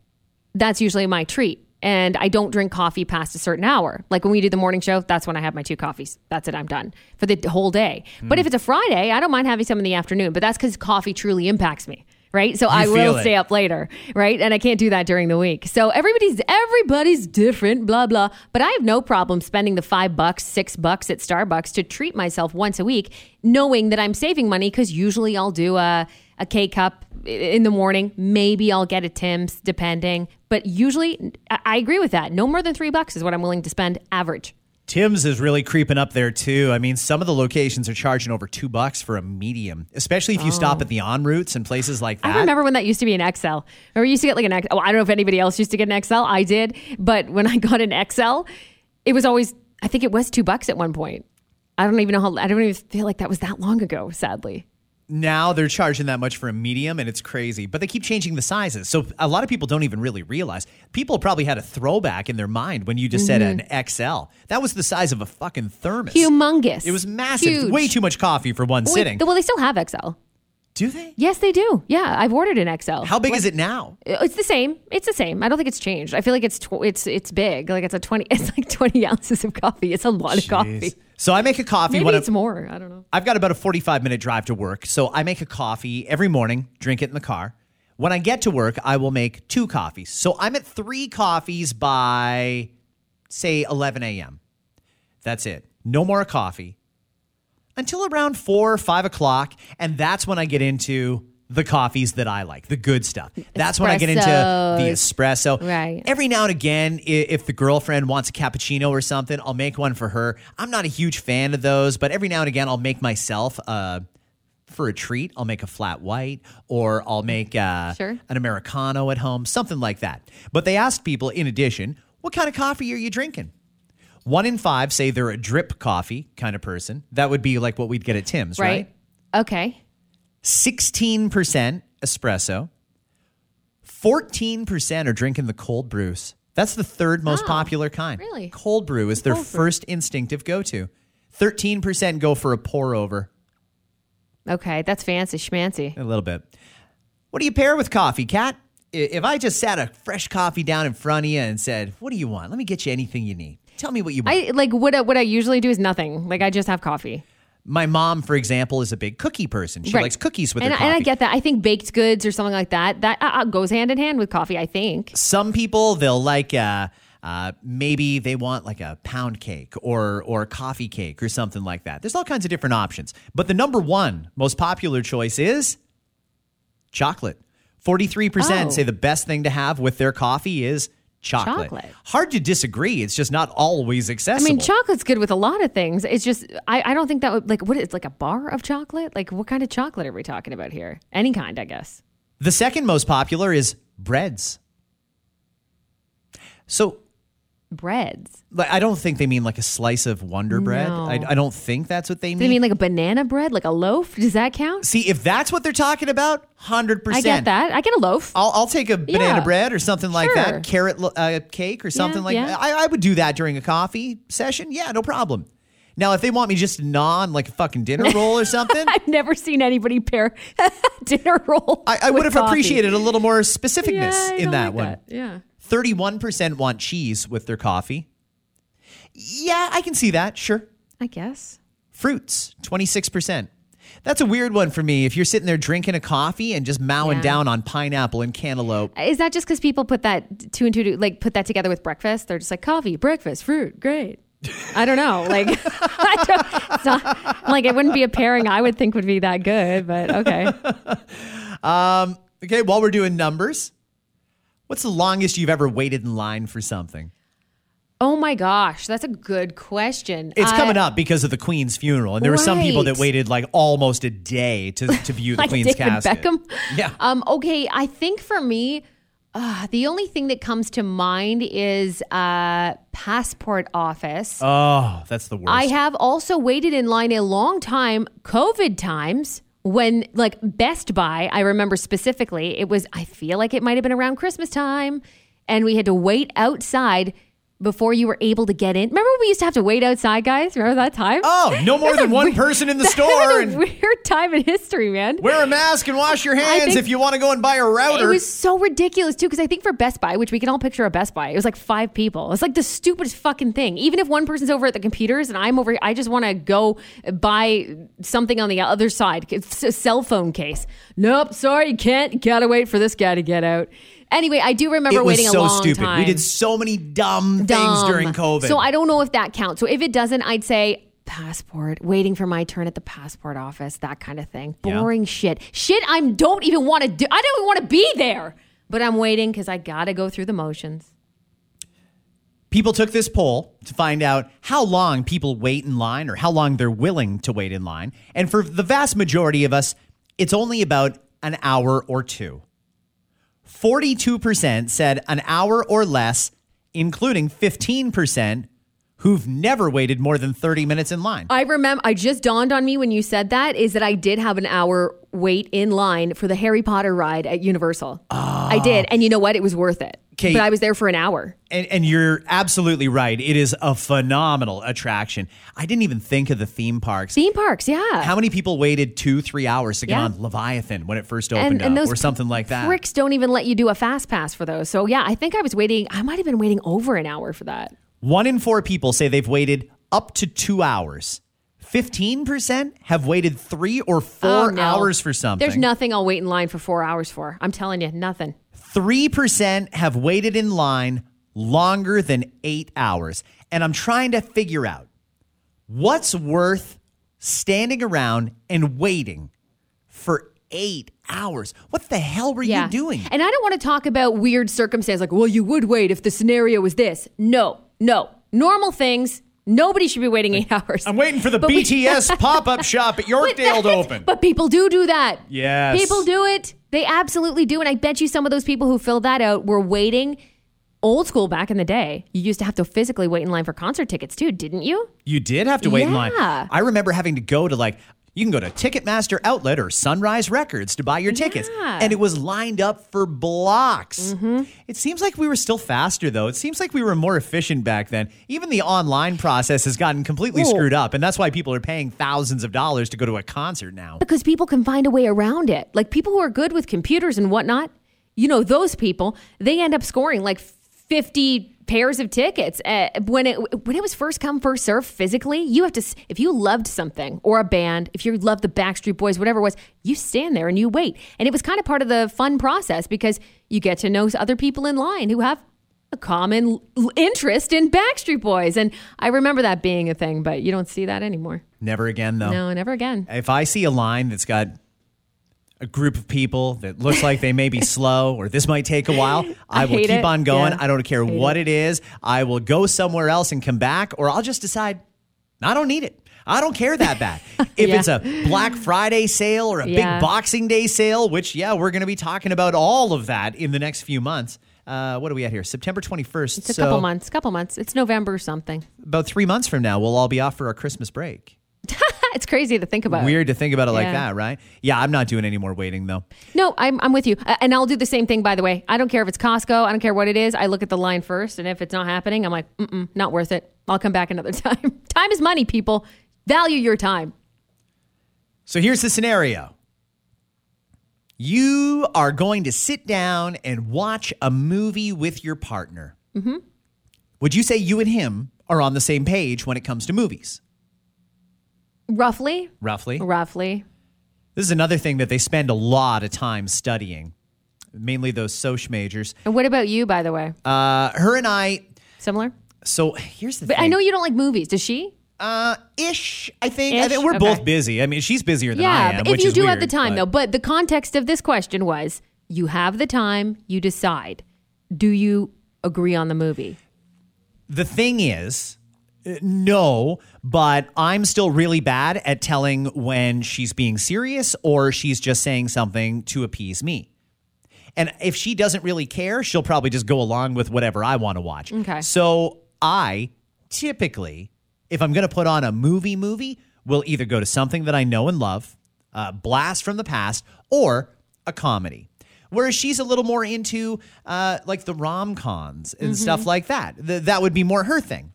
[0.54, 1.63] That's usually my treat.
[1.84, 4.06] And I don't drink coffee past a certain hour.
[4.10, 6.18] Like when we do the morning show, that's when I have my two coffees.
[6.30, 8.06] That's it, I'm done for the whole day.
[8.24, 8.48] But if hmm.
[8.48, 11.14] it's a Friday, I don't mind having some in the afternoon, but that's because coffee
[11.14, 12.06] truly impacts me.
[12.32, 12.58] Right.
[12.58, 13.22] So I will it.
[13.22, 13.90] stay up later.
[14.16, 14.42] Right.
[14.42, 15.68] And I can't do that during the week.
[15.68, 18.30] So everybody's, everybody's different, blah, blah.
[18.54, 22.16] But I have no problem spending the five bucks, six bucks at Starbucks to treat
[22.16, 26.08] myself once a week, knowing that I'm saving money because usually I'll do a,
[26.40, 28.12] a K cup in the morning.
[28.18, 30.28] Maybe I'll get a Tim's depending.
[30.50, 32.32] But usually I agree with that.
[32.32, 34.56] No more than three bucks is what I'm willing to spend average.
[34.86, 36.70] Tim's is really creeping up there too.
[36.72, 40.36] I mean, some of the locations are charging over two bucks for a medium, especially
[40.36, 40.90] if you stop at oh.
[40.90, 42.36] the en routes and places like that.
[42.36, 43.60] I remember when that used to be an XL.
[43.96, 44.68] Or we used to get like an XL.
[44.72, 46.16] Oh, I don't know if anybody else used to get an XL.
[46.16, 46.76] I did.
[47.00, 48.42] But when I got an XL,
[49.06, 51.26] it was always, I think it was two bucks at one point.
[51.78, 54.10] I don't even know how, I don't even feel like that was that long ago,
[54.10, 54.68] sadly.
[55.14, 58.34] Now they're charging that much for a medium and it's crazy but they keep changing
[58.34, 61.62] the sizes so a lot of people don't even really realize people probably had a
[61.62, 63.60] throwback in their mind when you just said mm-hmm.
[63.72, 66.86] an xl that was the size of a fucking thermos Humongous.
[66.88, 67.72] it was massive Huge.
[67.72, 70.12] way too much coffee for one sitting well, they still have XL.
[70.74, 71.84] do they Yes, they do.
[71.88, 73.04] Yeah, I've ordered an XL.
[73.04, 74.78] how big is it now It's the same.
[74.92, 75.44] It's the same.
[75.44, 76.14] I don't think it's changed.
[76.14, 77.70] I feel like it's tw- it's it's big.
[77.70, 78.26] Like it's a twenty.
[78.32, 79.94] It's like twenty ounces of coffee.
[79.94, 80.94] It's a lot of coffee.
[81.18, 82.68] So i make a coffee Maybe it's I'm, more.
[82.70, 83.06] I don't know.
[83.14, 86.28] I've got about a 45 minute drive to work so i make a coffee every
[86.28, 87.56] morning drink it in the car
[87.98, 91.74] when i get to work i will make two coffees so i'm at three coffees
[91.74, 92.70] by
[93.30, 94.40] say 11 a.m
[95.22, 96.78] that's it no more coffee
[97.76, 99.54] until around four or five o'clock.
[99.80, 103.32] And that's when I get into the coffees that I like, the good stuff.
[103.54, 105.62] That's when I get into the espresso.
[105.62, 106.02] Right.
[106.06, 109.94] Every now and again, if the girlfriend wants a cappuccino or something, I'll make one
[109.94, 110.38] for her.
[110.58, 113.60] I'm not a huge fan of those, but every now and again, I'll make myself
[113.68, 114.00] uh,
[114.68, 115.32] for a treat.
[115.38, 118.18] I'll make a flat white or I'll make uh, Sure.
[118.30, 120.22] an Americano at home, something like that.
[120.52, 123.52] But they asked people, in addition, what kind of coffee are you drinking?
[124.24, 127.04] One in five say they're a drip coffee kind of person.
[127.12, 128.88] That would be like what we'd get at Tim's, right?
[129.34, 129.42] Right.
[129.42, 129.83] Okay.
[130.44, 132.70] 16% espresso.
[133.86, 136.36] 14% are drinking the cold brews.
[136.56, 138.20] That's the third most Oh, popular kind.
[138.20, 138.50] really?
[138.50, 139.58] Cold brew is their Cold brew.
[139.60, 140.90] first instinctive go to.
[141.40, 143.32] 13% go for a pour over.
[144.48, 144.82] Okay.
[144.84, 145.98] That's fancy schmancy.
[145.98, 146.44] A little bit.
[147.32, 148.56] What do you pair with coffee, Kat?
[148.92, 152.12] If I just sat a fresh coffee down in front of you and said, What
[152.12, 152.52] do you want?
[152.52, 153.58] Let me get you anything you need.
[153.78, 154.38] Tell me what you want.
[154.38, 156.28] I like what I, what I usually do is nothing.
[156.28, 157.24] Like I just have coffee.
[157.66, 159.84] My mom, for example, is a big cookie person.
[159.84, 160.02] She Right.
[160.04, 160.88] likes cookies with and, her coffee.
[160.90, 161.34] and I get that.
[161.34, 164.20] I think baked goods or something like that that uh, uh, goes hand in hand
[164.20, 164.58] with coffee.
[164.58, 165.12] I think.
[165.16, 166.90] Some people they'll like uh,
[167.24, 171.86] uh, maybe they want like a pound cake or or coffee cake or something like
[171.86, 172.02] that.
[172.02, 175.78] There's all kinds of different options, but the number one most popular choice is
[176.92, 177.40] chocolate.
[177.80, 178.72] Forty three percent Oh.
[178.72, 180.90] say the best thing to have with their coffee is
[181.24, 181.70] chocolate.
[181.70, 181.86] Chocolate.
[182.06, 183.02] Hard to disagree.
[183.02, 184.46] It's just not always accessible.
[184.46, 186.06] I mean, chocolate's good with a lot of things.
[186.06, 188.62] It's just I, I don't think that would like what it's like a bar of
[188.62, 189.16] chocolate.
[189.16, 191.00] Like what kind of chocolate are we talking about here?
[191.12, 192.04] Any kind, I guess.
[192.40, 194.60] The second most popular is breads.
[196.68, 197.00] So
[197.74, 198.44] Breads.
[198.52, 200.88] like, I don't think they mean like a slice of Wonder Bread.
[200.88, 201.06] No.
[201.06, 202.40] I, I don't think that's what they Do mean.
[202.40, 204.16] they mean like a banana bread, like a loaf?
[204.16, 204.86] Does that count?
[204.86, 207.26] See, if that's what they're talking about, hundred percent.
[207.26, 207.72] I get that.
[207.74, 208.32] I get a loaf.
[208.36, 209.44] I'll, I'll take a banana Yeah.
[209.44, 210.36] bread or something like Sure.
[210.36, 212.46] that, carrot lo- uh, cake or something like yeah.
[212.48, 212.60] that.
[212.62, 214.72] I, I would do that during a coffee session.
[214.72, 215.46] Yeah, no problem.
[215.96, 218.46] Now, if they want me just to gnaw on like a fucking dinner roll or
[218.46, 220.34] something, I've never seen anybody pair
[221.04, 221.84] dinner roll.
[221.86, 222.48] I, I would with have coffee.
[222.52, 224.98] appreciated a little more specificness Yeah, I in don't that like one.
[225.08, 225.40] Yeah.
[225.74, 228.08] 31% want cheese with their coffee.
[229.14, 230.38] Yeah, I can see that.
[230.38, 230.68] Sure.
[231.02, 231.60] I guess.
[231.90, 233.48] Fruits, 26%.
[234.04, 235.06] That's a weird one for me.
[235.06, 237.24] If you're sitting there drinking a coffee and just mowing Yeah.
[237.24, 240.74] down on pineapple and cantaloupe, uh, Is that just because people put that two and
[240.74, 242.28] two, like put that together with breakfast?
[242.28, 244.20] They're just like coffee, breakfast, fruit, great.
[244.76, 245.26] I don't know.
[245.30, 249.20] Like, I don't, not, like it wouldn't be a pairing I would think would be
[249.20, 250.52] that good, but okay.
[251.64, 253.72] Um, okay, while we're doing numbers,
[254.68, 257.12] what's the longest you've ever waited in line for something?
[258.02, 260.34] Oh my gosh, that's a good question.
[260.36, 262.98] It's I- coming up because of the Queen's funeral, and there were some people that
[262.98, 266.22] waited like almost a day to, to view the like Queen's David casket.
[266.22, 266.44] Beckham.
[266.76, 266.92] Yeah.
[267.00, 267.24] Um.
[267.26, 267.70] Okay.
[267.72, 268.84] I think for me,
[269.34, 274.40] uh, the only thing that comes to mind is uh, passport office.
[274.42, 275.48] Oh, that's the worst.
[275.48, 281.30] I have also waited in line a long time, COVID times, when like Best Buy,
[281.32, 285.02] I remember specifically, it was, I feel like it might have been around Christmas time,
[285.48, 287.14] and we had to wait outside
[287.64, 288.90] before you were able to get in.
[288.90, 290.56] Remember we used to have to wait outside, guys?
[290.56, 291.22] Remember that time?
[291.24, 293.40] Oh, no more than one weird- person in the store.
[293.42, 295.18] and weird time in history, man.
[295.22, 297.66] wear a mask and wash your hands if you want to go and buy a
[297.66, 298.06] router.
[298.06, 300.60] It was so ridiculous too, because I think for Best Buy, which we can all
[300.60, 302.34] picture a Best Buy, it was like five people.
[302.34, 303.78] It's like the stupidest fucking thing.
[303.78, 306.34] Even if one person's over at the computers and I'm over, I just want to
[306.34, 306.78] go
[307.12, 309.26] buy something on the other side.
[309.44, 310.68] Cell phone case.
[310.98, 312.14] Nope, sorry, you can't.
[312.14, 313.70] You gotta wait for this guy to get out.
[314.14, 315.82] Anyway, I do remember it was waiting so a long stupid.
[315.82, 316.00] time.
[316.00, 317.92] We did so many dumb, things Dumb.
[317.92, 318.48] during COVID.
[318.48, 319.60] So I don't know if that counts.
[319.60, 323.78] So if it doesn't, I'd say passport, waiting for my turn at the passport office,
[323.78, 324.56] that kind of thing.
[324.64, 324.80] Yeah.
[324.80, 325.42] Boring shit.
[325.52, 327.06] Shit I don't even want to do.
[327.10, 328.36] I don't even want to be there.
[328.70, 330.90] But I'm waiting because I got to go through the motions.
[332.50, 336.30] People took this poll to find out how long people wait in line or how
[336.30, 337.92] long they're willing to wait in line.
[338.14, 339.76] And for the vast majority of us,
[340.18, 342.44] it's only about an hour or two.
[343.48, 346.32] 42% said an hour or less,
[346.74, 348.46] including 15%
[348.98, 351.28] who've never waited more than 30 minutes in line.
[351.30, 354.18] I remember, I just dawned on me when you said that is that I did
[354.18, 358.04] have an hour wait in line for the Harry Potter ride at Universal.
[358.10, 358.64] I ah.
[358.64, 358.86] did.
[358.90, 359.36] And you know what?
[359.36, 360.00] It was worth it.
[360.18, 360.34] 'Kay.
[360.34, 361.36] But I was there for an hour.
[361.50, 363.20] And, and you're absolutely right.
[363.20, 365.28] It is a phenomenal attraction.
[365.56, 367.16] I didn't even think of the theme parks.
[367.16, 368.04] Theme parks, yeah.
[368.04, 370.06] How many people waited two, three hours to get Yeah.
[370.06, 372.68] on Leviathan when it first opened up or something like that?
[372.68, 374.70] Pricks don't even let you do a fast pass for those.
[374.70, 375.88] So yeah, I think I was waiting.
[375.90, 377.76] I might have been waiting over an hour for that.
[378.00, 381.22] One in four people say they've waited up to two hours.
[381.74, 384.62] 15% have waited three or oh, four Oh, no.
[384.62, 385.44] hours for something.
[385.44, 387.38] There's nothing I'll wait in line for four hours for.
[387.42, 388.36] I'm telling you, nothing.
[388.76, 391.04] 3% have waited in line
[391.34, 393.24] longer than eight hours.
[393.52, 394.88] And I'm trying to figure out
[395.66, 396.78] what's worth
[397.18, 399.32] standing around and waiting
[399.88, 401.56] for eight hours.
[401.72, 402.66] What the hell were Yeah.
[402.66, 403.02] you doing?
[403.10, 406.04] And I don't want to talk about weird circumstances like, well, you would wait if
[406.04, 407.08] the scenario was this.
[407.18, 408.10] No, no.
[408.32, 409.24] Normal things.
[409.46, 410.86] Nobody should be waiting eight hours.
[410.88, 414.04] I'm waiting for the But we- BTS pop up shop at Yorkdale to open.
[414.06, 415.20] But people do do that.
[415.30, 415.80] Yes.
[415.80, 416.54] People do it.
[416.72, 417.60] They absolutely do.
[417.60, 420.18] And I bet you some of those people who filled that out were waiting
[420.82, 422.06] old school back in the day.
[422.14, 424.90] You used to have to physically wait in line for concert tickets too, didn't you?
[425.06, 426.12] You did have to wait in line.
[426.18, 427.78] I remember having to go to like
[428.16, 431.60] you can go to Ticketmaster Outlet or Sunrise Records to buy your tickets, Yeah.
[431.64, 431.84] Mm-hmm.
[431.84, 434.16] and it was lined up for blocks.
[434.68, 436.28] It seems like we were still faster though.
[436.28, 438.10] It seems like we were more efficient back then.
[438.28, 441.60] Even the online process has gotten completely Well- screwed up, and that's why people are
[441.60, 443.98] paying thousands of dollars to go to a concert now.
[444.00, 445.70] Because people can find a way around it.
[445.74, 447.72] Like people who are good with computers and whatnot,
[448.16, 452.62] you know, those people, they end up scoring like 50 pairs of tickets.
[452.66, 456.20] Uh, when it when it was first come first serve physically, you have to if
[456.20, 459.58] you loved something or a band, if you loved the Backstreet Boys, whatever it was,
[459.84, 460.98] you stand there and you wait.
[461.20, 464.10] And it was kind of part of the fun process because you get to know
[464.18, 465.42] other people in line who have
[465.92, 468.58] a common l- interest in Backstreet Boys.
[468.58, 471.44] And I remember that being a thing, but you don't see that anymore.
[471.62, 472.32] Never again though.
[472.32, 473.08] No, never again.
[473.10, 474.48] If I see a line that's got
[475.64, 478.90] a group of people that looks like they may be slow or this might take
[478.90, 480.04] a while, I, I will keep it.
[480.06, 480.52] on going.
[480.52, 480.58] Yeah.
[480.62, 481.48] I don't care what it.
[481.48, 481.82] it is.
[482.04, 484.82] I will go somewhere else and come back, or I'll just decide
[485.42, 486.00] I don't need it.
[486.26, 487.22] I don't care that bad.
[487.58, 487.76] If Yeah.
[487.80, 489.96] it's a Black Friday sale or a Yeah.
[489.96, 493.36] big Boxing Day sale, which, yeah, we're going to be talking about all of that
[493.36, 494.40] in the next few months.
[494.66, 495.44] Uh, what are we at here?
[495.44, 496.38] September 21st.
[496.38, 497.58] It's a so couple months, couple months.
[497.58, 498.64] It's November or something.
[498.86, 501.38] about three months from now, we'll all be off for our Christmas break.
[502.16, 503.04] It's crazy to think about.
[503.06, 503.94] Weird to think about it like Yeah.
[503.94, 504.40] that, right?
[504.62, 506.04] Yeah, I'm not doing any more waiting, though.
[506.34, 507.16] No, I'm, I'm with you.
[507.26, 508.64] Uh, And I'll do the same thing, by the way.
[508.68, 509.66] I don't care if it's Costco.
[509.66, 510.36] I don't care what it is.
[510.36, 511.40] I look at the line first.
[511.40, 513.52] And if it's not happening, I'm like, mm-mm, not worth it.
[513.68, 514.82] I'll come back another time.
[514.90, 515.86] time is money, people.
[516.28, 517.14] Value your time.
[518.46, 519.56] So here's the scenario
[521.18, 525.96] you are going to sit down and watch a movie with your partner.
[526.16, 526.38] Mm-hmm.
[527.22, 529.94] Would you say you and him are on the same page when it comes to
[529.94, 530.42] movies?
[531.90, 532.50] Roughly.
[532.62, 533.00] Roughly.
[533.00, 533.66] Roughly.
[534.36, 537.14] This is another thing that they spend a lot of time studying,
[537.74, 539.14] mainly those Soch majors.
[539.26, 540.34] And what about you, by the way?
[540.44, 541.66] Uh, her and I.
[542.00, 542.32] Similar?
[542.64, 543.66] So here's the But thing.
[543.66, 544.48] I know you don't like movies.
[544.48, 544.94] Does she?
[545.20, 546.32] Uh, ish.
[546.42, 546.76] I think.
[546.78, 547.20] I think we're Okay.
[547.20, 547.82] both busy.
[547.84, 549.04] I mean, she's busier than I yeah, am.
[549.04, 550.06] but if you do weird, have the time, but- though.
[550.08, 554.24] But the context of this question was you have the time, you decide.
[554.76, 555.32] Do you
[555.64, 556.58] agree on the movie?
[557.48, 558.58] The thing is,
[559.22, 565.24] no, but I'm still really bad at telling when she's being serious or she's just
[565.24, 566.90] saying something to appease me.
[567.76, 571.18] And if she doesn't really care, she'll probably just go along with whatever I want
[571.18, 571.52] to watch.
[571.52, 571.82] Okay.
[571.82, 573.10] So I
[573.50, 574.32] typically,
[574.70, 577.76] if I'm going to put on a movie, movie, will either go to something that
[577.76, 578.56] I know and love,
[578.94, 580.96] a blast from the past, or
[581.26, 581.90] a comedy.
[582.30, 586.76] Whereas she's a little more into uh, like the rom coms and stuff like that.
[586.86, 588.13] Th- that would be more her thing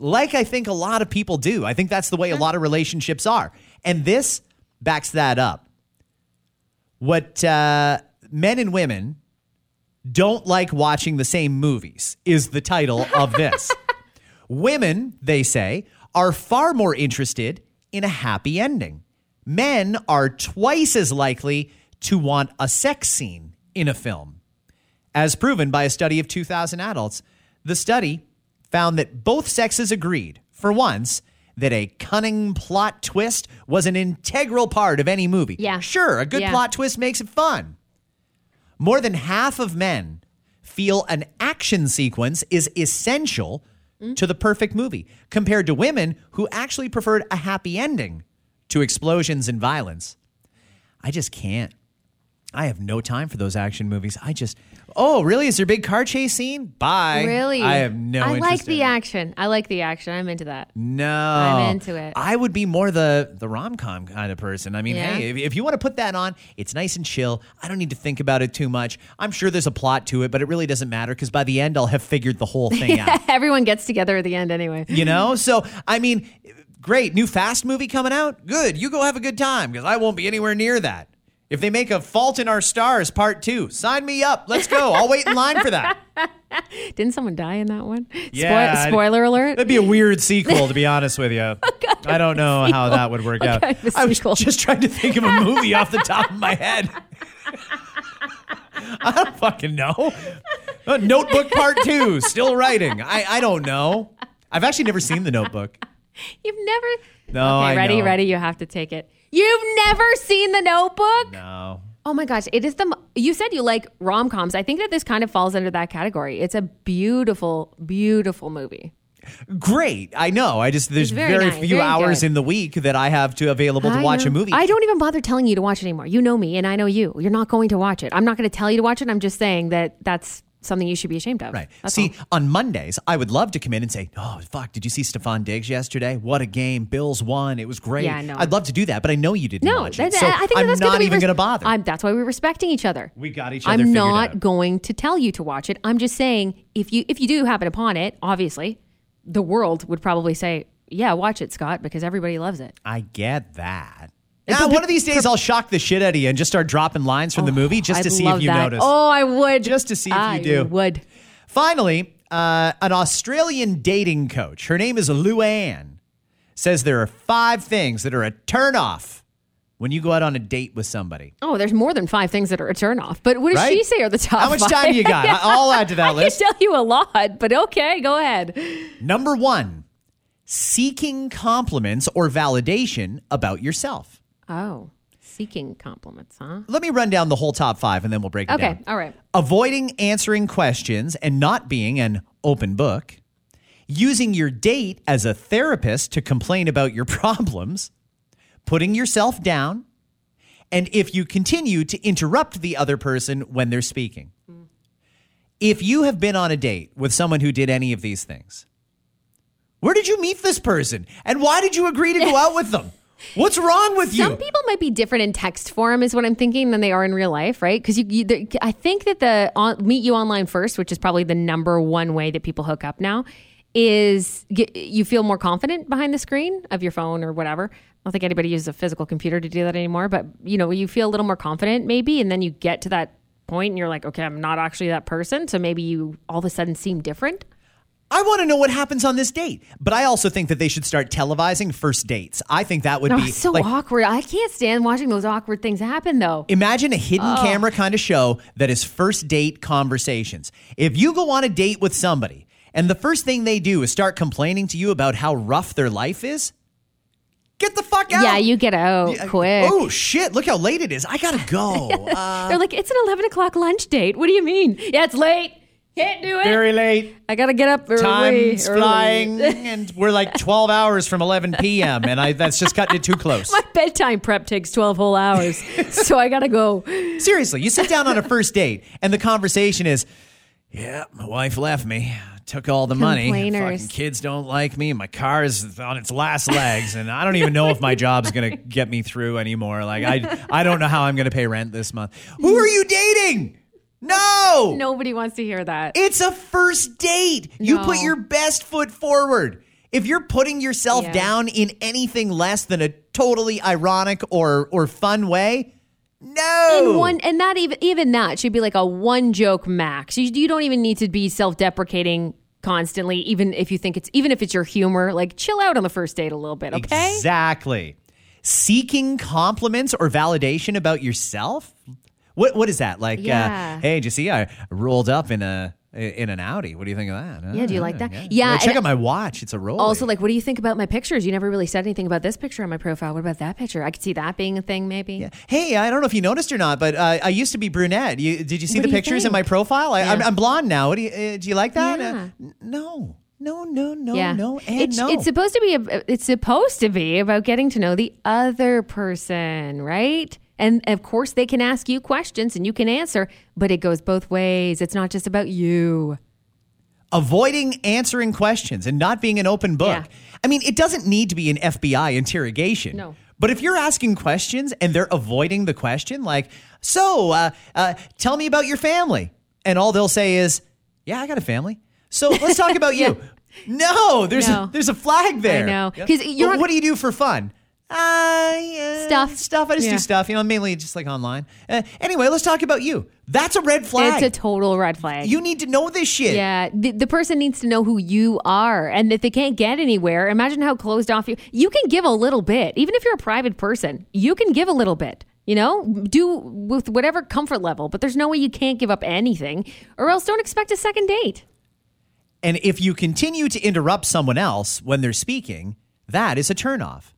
[0.00, 1.64] like I think a lot of people do.
[1.64, 3.52] I think that's the way a lot of relationships are.
[3.84, 4.40] And this
[4.80, 5.68] backs that up.
[6.98, 9.16] What uh, men and women
[10.10, 13.70] don't like watching the same movies is the title of this.
[14.48, 15.84] women, they say,
[16.14, 19.02] are far more interested in a happy ending.
[19.44, 24.40] Men are twice as likely to want a sex scene in a film
[25.14, 27.22] as proven by a study of 2,000 adults.
[27.64, 28.24] The study
[28.70, 31.22] found that both sexes agreed, for once,
[31.56, 35.56] that a cunning plot twist was an integral part of any movie.
[35.58, 35.80] Yeah.
[35.80, 36.50] Sure, a good Yeah.
[36.50, 37.76] plot twist makes it fun.
[38.78, 40.22] More than half of men
[40.62, 43.64] feel an action sequence is essential
[44.00, 44.16] mm.
[44.16, 48.22] to the perfect movie, compared to women who actually preferred a happy ending
[48.68, 50.16] to explosions and violence.
[51.02, 51.74] I just can't.
[52.52, 54.18] I have no time for those action movies.
[54.22, 54.58] I just,
[54.96, 55.46] oh, really?
[55.46, 56.66] Is there a big car chase scene?
[56.66, 57.24] Bye.
[57.24, 57.62] Really?
[57.62, 59.34] I have no I like the action.
[59.36, 60.12] I like the action.
[60.12, 60.70] I'm into that.
[60.74, 62.14] No, I'm into it.
[62.16, 64.74] I would be more the the rom com kind of person.
[64.74, 65.14] I mean, Yeah?
[65.14, 67.42] hey, if, if you want to put that on, it's nice and chill.
[67.62, 68.98] I don't need to think about it too much.
[69.18, 71.60] I'm sure there's a plot to it, but it really doesn't matter because by the
[71.60, 73.20] end, I'll have figured the whole thing out.
[73.28, 74.86] Everyone gets together at the end anyway.
[74.88, 76.28] You know, so I mean,
[76.80, 78.44] great new Fast movie coming out.
[78.44, 81.09] Good, you go have a good time because I won't be anywhere near that.
[81.50, 84.44] If they make a Fault in Our Stars Part Two, sign me up.
[84.46, 84.92] Let's go.
[84.92, 85.98] I'll wait in line for that.
[86.94, 88.06] Didn't someone die in that one?
[88.32, 89.56] Yeah, Spoil- spoiler alert.
[89.56, 91.56] That'd be a weird sequel, to be honest with you.
[92.06, 93.64] I don't know how that would work out.
[93.64, 94.36] a I was sequel?
[94.36, 96.88] just trying to think of a movie off the top of my head.
[99.02, 100.12] I don't fucking know.
[100.86, 103.02] Uh, Notebook Part Two, still writing.
[103.02, 104.12] I, I don't know.
[104.52, 105.84] I've actually never seen The Notebook.
[106.44, 106.86] You've never.
[107.32, 108.04] No, Okay, I ready, know.
[108.04, 108.22] ready.
[108.24, 109.10] You have to take it.
[109.30, 111.32] You've never seen The Notebook?
[111.32, 111.80] No.
[112.06, 112.96] Oh my gosh, it is the.
[113.14, 114.54] You said you like rom coms.
[114.54, 116.40] I think that this kind of falls under that category.
[116.40, 118.92] It's a beautiful, beautiful movie.
[119.58, 120.12] Great.
[120.16, 120.60] I know.
[120.60, 122.26] I just there's It's very very, nice, few very hours good.
[122.28, 124.30] in the week that I have to available to I watch know.
[124.30, 124.52] a movie.
[124.52, 126.06] I don't even bother telling you to watch it anymore.
[126.06, 127.14] You know me, and I know you.
[127.18, 128.14] You're not going to watch it.
[128.14, 129.10] I'm not going to tell you to watch it.
[129.10, 131.52] I'm just saying that that's something you should be ashamed of.
[131.54, 131.68] Right.
[131.82, 132.26] That's See, all.
[132.32, 134.72] on Mondays, I would love to come in and say, "Oh, fuck!
[134.72, 136.16] Did you see Stefon Diggs yesterday?
[136.16, 136.84] What a game!
[136.84, 137.58] Bills won.
[137.58, 138.36] It was great." Yeah, I know.
[138.38, 140.26] I'd love to do that, but I know you didn't No, watch that, it, so
[140.26, 141.66] I think I'm that's not even res- going to bother.
[141.66, 143.12] I'm, that's why we're respecting each other.
[143.16, 143.82] we got each other.
[143.82, 144.40] I'm not out.
[144.40, 145.78] going to tell you to watch it.
[145.84, 148.78] I'm just saying if you if you do happen upon it, obviously,
[149.24, 152.78] the world would probably say, "Yeah, watch it, Scott," because everybody loves it.
[152.84, 154.10] I get that.
[154.50, 156.66] Now, one of these days, I'll shock the shit out of you and just start
[156.66, 158.62] dropping lines from the movie just to I'd see love if you that.
[158.62, 158.80] notice.
[158.82, 159.62] Oh, I would.
[159.64, 160.60] Just to see if you do.
[160.60, 160.64] I do.
[160.64, 161.02] Would.
[161.46, 165.98] Finally, uh, an Australian dating coach, her name is Luann,
[166.54, 169.22] says there are five things that are a turnoff
[169.78, 171.32] when you go out on a date with somebody.
[171.40, 173.18] Oh, there's more than five things that are a turnoff.
[173.22, 173.72] But what does Right?
[173.72, 174.40] she say are the top?
[174.40, 174.70] How much five?
[174.70, 175.24] time you got?
[175.26, 176.38] I- I'll add to that I list.
[176.38, 178.56] can tell you a lot, but okay, go ahead.
[179.00, 179.84] Number one,
[180.44, 184.19] seeking compliments or validation about yourself.
[184.50, 184.90] Oh,
[185.20, 186.62] seeking compliments, huh?
[186.66, 188.60] Let me run down the whole top five and then we'll break it down.
[188.60, 188.84] Okay, down.
[188.88, 189.14] all right.
[189.32, 193.16] Avoiding answering questions and not being an open book.
[193.86, 197.92] Using your date as a therapist to complain about your problems.
[198.66, 199.84] Putting yourself down.
[200.72, 204.32] And if you continue to interrupt the other person when they're speaking.
[204.50, 204.66] Mm.
[205.60, 208.66] If you have been on a date with someone who did any of these things,
[209.80, 211.06] where did you meet this person?
[211.24, 212.92] And why did you agree to go out with them?
[213.34, 214.24] What's wrong with you?
[214.24, 217.04] Some people might be different in text form, is what I'm thinking, than they are
[217.04, 217.80] in real life, right?
[217.80, 221.24] Because you, you I think that the on, meet you online first, which is probably
[221.24, 223.24] the number one way that people hook up now,
[223.74, 227.70] is get, you feel more confident behind the screen of your phone or whatever.
[227.72, 230.70] I don't think anybody uses a physical computer to do that anymore, but you know,
[230.70, 233.14] you feel a little more confident maybe, and then you get to that
[233.46, 236.44] point and you're like, okay, I'm not actually that person, so maybe you all of
[236.44, 237.44] a sudden seem different.
[238.12, 239.62] I want to know what happens on this date.
[239.80, 242.42] But I also think that they should start televising first dates.
[242.50, 244.02] I think that would Oh, be so like awkward.
[244.04, 246.44] I can't stand watching those awkward things happen, though.
[246.48, 247.42] imagine a hidden Oh.
[247.42, 250.50] camera kind of show that is first date conversations.
[250.76, 253.92] If you go on a date with somebody and the first thing they do is
[253.92, 256.52] start complaining to you about how rough their life is,
[257.58, 258.22] get the fuck out.
[258.24, 259.70] Yeah, you get out quick.
[259.70, 261.06] Oh shit, look how late it is.
[261.06, 261.90] I got to go.
[262.10, 264.16] Uh, They're like, it's an 11 o'clock lunch date.
[264.16, 264.76] What do you mean?
[264.78, 265.54] Yeah, it's late.
[265.96, 266.44] Can't do it.
[266.44, 267.16] very late.
[267.28, 268.00] I got to get up early.
[268.02, 268.80] Time's early.
[268.80, 272.04] flying and we're like 12 hours from 11 p.m.
[272.04, 273.50] and I that's just cutting it too close.
[273.52, 275.58] My bedtime prep takes 12 whole hours.
[275.90, 276.84] so I got to go.
[277.18, 280.06] Seriously, you sit down on a first date and the conversation is,
[280.70, 282.14] yeah, my wife left me,
[282.46, 283.24] took all the money.
[283.24, 283.82] Complainers.
[283.82, 284.92] Fucking kids don't like me.
[284.92, 288.30] My car is on its last legs, and I don't even know if my job's
[288.30, 289.84] gonna get me through anymore.
[289.84, 292.16] Like I, I don't know how I'm gonna pay rent this month.
[292.38, 293.58] Who are you dating?
[294.02, 295.92] No, Nobody wants to hear that.
[295.96, 297.50] It's a first date.
[297.58, 297.84] You No.
[297.84, 299.62] put your best foot forward.
[299.92, 301.12] If you're putting yourself Yeah.
[301.12, 305.74] down in anything less than a totally ironic or or fun way,
[306.20, 306.88] no.
[306.90, 310.16] And one, and that even even that should be like a one joke max.
[310.16, 314.08] You, you don't even need to be self deprecating constantly, even if you think it's
[314.12, 315.12] even if it's your humor.
[315.12, 317.14] Like chill out on the first date a little bit, okay?
[317.16, 317.96] Exactly.
[318.42, 321.74] Seeking compliments or validation about yourself?
[322.40, 323.00] What what is that?
[323.00, 323.76] Like Yeah.
[323.76, 326.76] uh, hey, did you see I rolled up in a in an Audi.
[326.76, 327.52] What do you think of that?
[327.52, 328.30] Yeah, do you like Uh, that?
[328.32, 329.42] Yeah, Well, check out my watch.
[329.42, 329.80] It's a roll.
[329.80, 331.26] Also, like, what do you think about my pictures?
[331.26, 333.12] You never really said anything about this picture on my profile.
[333.12, 333.82] What about that picture?
[333.82, 335.14] I could see that being a thing, maybe.
[335.14, 335.30] Yeah.
[335.48, 337.68] Hey, I don't know if you noticed or not, but uh, I used to be
[337.68, 338.20] brunette.
[338.20, 339.92] You, did you see What the you pictures in my profile?
[339.92, 340.26] I, I'm, Yeah.
[340.28, 340.90] I'm blonde now.
[340.90, 341.98] What do you, uh, do you like that?
[341.98, 342.28] Yeah.
[342.40, 343.16] Uh, no.
[343.42, 344.34] No, no, no, yeah.
[344.34, 345.08] no, and it's, no.
[345.08, 348.82] it's supposed to be a, it's supposed to be about getting to know the other
[348.82, 350.38] person, right?
[350.60, 354.00] And of course they can ask you questions and you can answer, but it goes
[354.00, 354.80] both ways.
[354.80, 356.18] It's not just about you.
[357.12, 359.88] avoiding answering questions and not being an open book.
[360.06, 360.38] Yeah.
[360.44, 362.96] I mean, it doesn't need to be an FBI interrogation.
[362.96, 363.16] No.
[363.38, 366.50] But if you're asking questions and they're avoiding the question, like,
[366.80, 369.32] so uh, uh, tell me about your family.
[369.64, 370.62] And all they'll say is,
[371.04, 371.80] yeah, I got a family.
[372.10, 373.20] So let's talk about you.
[373.66, 374.64] No, there's No.
[374.64, 375.64] a there's a flag there.
[375.64, 375.92] I know.
[375.96, 376.06] Yeah.
[376.06, 377.52] 'Cause you're But not- what do you do for fun?
[377.90, 379.36] Uh, yeah, Stuff.
[379.36, 379.68] stuff.
[379.70, 379.92] I just Yeah.
[379.94, 380.28] do stuff.
[380.28, 381.44] You know, mainly just like online.
[381.68, 383.06] Uh, anyway, let's talk about you.
[383.26, 384.22] That's a red flag.
[384.22, 385.28] It's a total red flag.
[385.28, 386.34] you need to know this shit.
[386.36, 389.80] Yeah, the, the person needs to know who you are, and if they can't get
[389.80, 391.36] anywhere, imagine how closed off you.
[391.52, 394.06] You can give a little bit, even if you're a private person.
[394.12, 395.24] You can give a little bit.
[395.46, 399.02] You know, do with whatever comfort level, but there's no way you can't give up
[399.02, 399.64] anything,
[399.98, 401.44] or else don't expect a second date.
[402.42, 405.74] And if you continue to interrupt someone else when they're speaking,
[406.08, 407.12] that is a turnoff.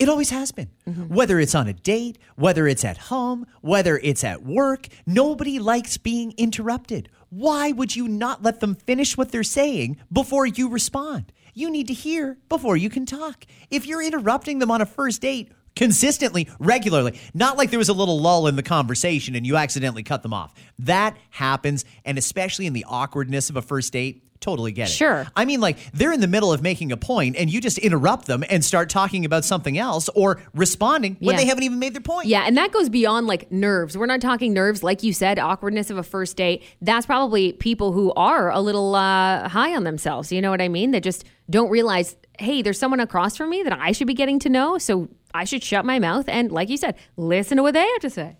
[0.00, 0.70] It always has been.
[0.88, 1.14] Mm-hmm.
[1.14, 5.98] Whether it's on a date, whether it's at home, whether it's at work, nobody likes
[5.98, 7.10] being interrupted.
[7.28, 11.32] Why would you not let them finish what they're saying before you respond?
[11.52, 13.44] You need to hear before you can talk.
[13.70, 17.94] If you're interrupting them on a first date, consistently, regularly, not like there was a
[17.94, 20.54] little lull in the conversation and you accidentally cut them off.
[20.78, 24.92] That happens, and especially in the awkwardness of a first date, totally get it.
[24.92, 25.26] Sure.
[25.36, 28.26] I mean, like they're in the middle of making a point and you just interrupt
[28.26, 31.40] them and start talking about something else or responding when Yeah.
[31.42, 32.26] they haven't even made their point.
[32.26, 33.96] Yeah, and that goes beyond like nerves.
[33.98, 36.62] We're not talking nerves, like you said, awkwardness of a first date.
[36.80, 40.32] That's probably people who are a little uh, high on themselves.
[40.32, 40.90] You know what I mean?
[40.92, 44.38] They just don't realize, hey, there's someone across from me that I should be getting
[44.40, 44.78] to know.
[44.78, 48.00] So I should shut my mouth and, like you said, listen to what they have
[48.00, 48.36] to say.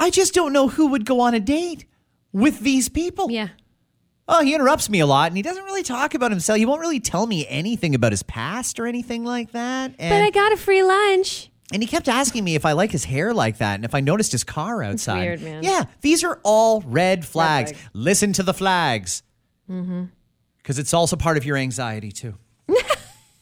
[0.00, 1.84] I just don't know who would go on a date
[2.32, 3.30] with these people.
[3.30, 3.48] Yeah.
[4.30, 6.58] Oh, he interrupts me a lot and he doesn't really talk about himself.
[6.58, 9.94] He won't really tell me anything about his past or anything like that.
[9.98, 11.50] And, But I got a free lunch.
[11.72, 14.00] and he kept asking me if I like his hair like that and if I
[14.00, 15.20] noticed his car outside.
[15.20, 15.62] weird, man.
[15.62, 17.72] Yeah, these are all red flags.
[17.72, 17.82] flag.
[17.94, 19.22] Listen to the flags.
[19.70, 20.04] Mm-hmm.
[20.58, 22.34] Because it's also part of your anxiety too.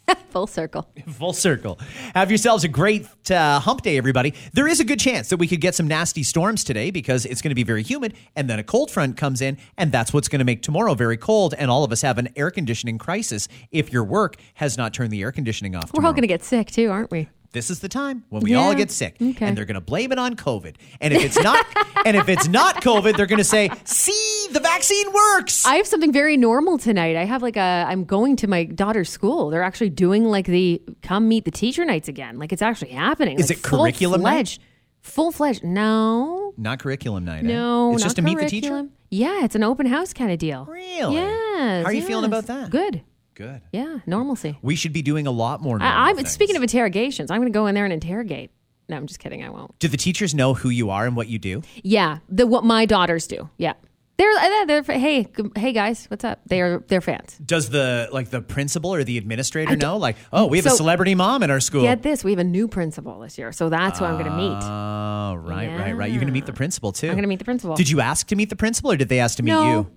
[0.30, 0.88] Full circle.
[1.08, 1.78] Full circle.
[2.14, 4.34] Have yourselves a great uh, hump day, everybody.
[4.52, 7.42] There is a good chance that we could get some nasty storms today because it's
[7.42, 10.28] going to be very humid, and then a cold front comes in, and that's what's
[10.28, 13.48] going to make tomorrow very cold, and all of us have an air conditioning crisis
[13.70, 15.92] if your work has not turned the air conditioning off.
[15.92, 17.28] We're all going to get sick too, aren't we?
[17.56, 18.58] This is the time when we Yeah.
[18.58, 19.46] all get sick, Okay.
[19.46, 20.74] and they're going to blame it on COVID.
[21.00, 21.64] And if it's not,
[22.04, 25.86] and if it's not COVID, they're going to say, "See, the vaccine works." I have
[25.86, 27.16] something very normal tonight.
[27.16, 29.48] I have like a, I'm going to my daughter's school.
[29.48, 32.38] They're actually doing like the come meet the teacher nights again.
[32.38, 33.38] Like it's actually happening.
[33.38, 34.58] Is like it curriculum night?
[34.58, 34.62] full-fledged.
[35.00, 35.64] Full fledged.
[35.64, 36.52] No.
[36.58, 37.44] not curriculum night.
[37.44, 37.48] eh?
[37.48, 37.92] No.
[37.92, 38.86] it's not just to meet the teacher.
[39.10, 40.66] Yeah, it's an open house kind of deal.
[40.66, 41.14] Really?
[41.14, 41.84] Yes.
[41.84, 42.68] How are you feeling about that?
[42.70, 43.02] Good.
[43.36, 43.60] Good.
[43.70, 44.58] Yeah, normalcy.
[44.62, 45.80] We should be doing a lot more.
[45.80, 47.30] I, I'm speaking of interrogations.
[47.30, 48.50] I'm going to go in there and interrogate.
[48.88, 49.44] No, I'm just kidding.
[49.44, 49.78] I won't.
[49.78, 51.60] Do the teachers know who you are and what you do?
[51.82, 53.50] Yeah, the what my daughters do.
[53.58, 53.74] Yeah,
[54.16, 56.40] they're uh, they're, they're hey hey guys, what's up?
[56.46, 57.36] They're they're fans.
[57.44, 59.98] Does the like the principal or the administrator know?
[59.98, 61.82] Like, oh, we have a celebrity mom in our school.
[61.82, 64.36] Get this, we have a new principal this year, so that's who I'm going to
[64.36, 64.62] meet.
[64.62, 66.10] Oh, right, right, right.
[66.10, 67.08] You're going to meet the principal too.
[67.08, 67.76] I'm going to meet the principal.
[67.76, 69.90] Did you ask to meet the principal, or did they ask to meet no, you?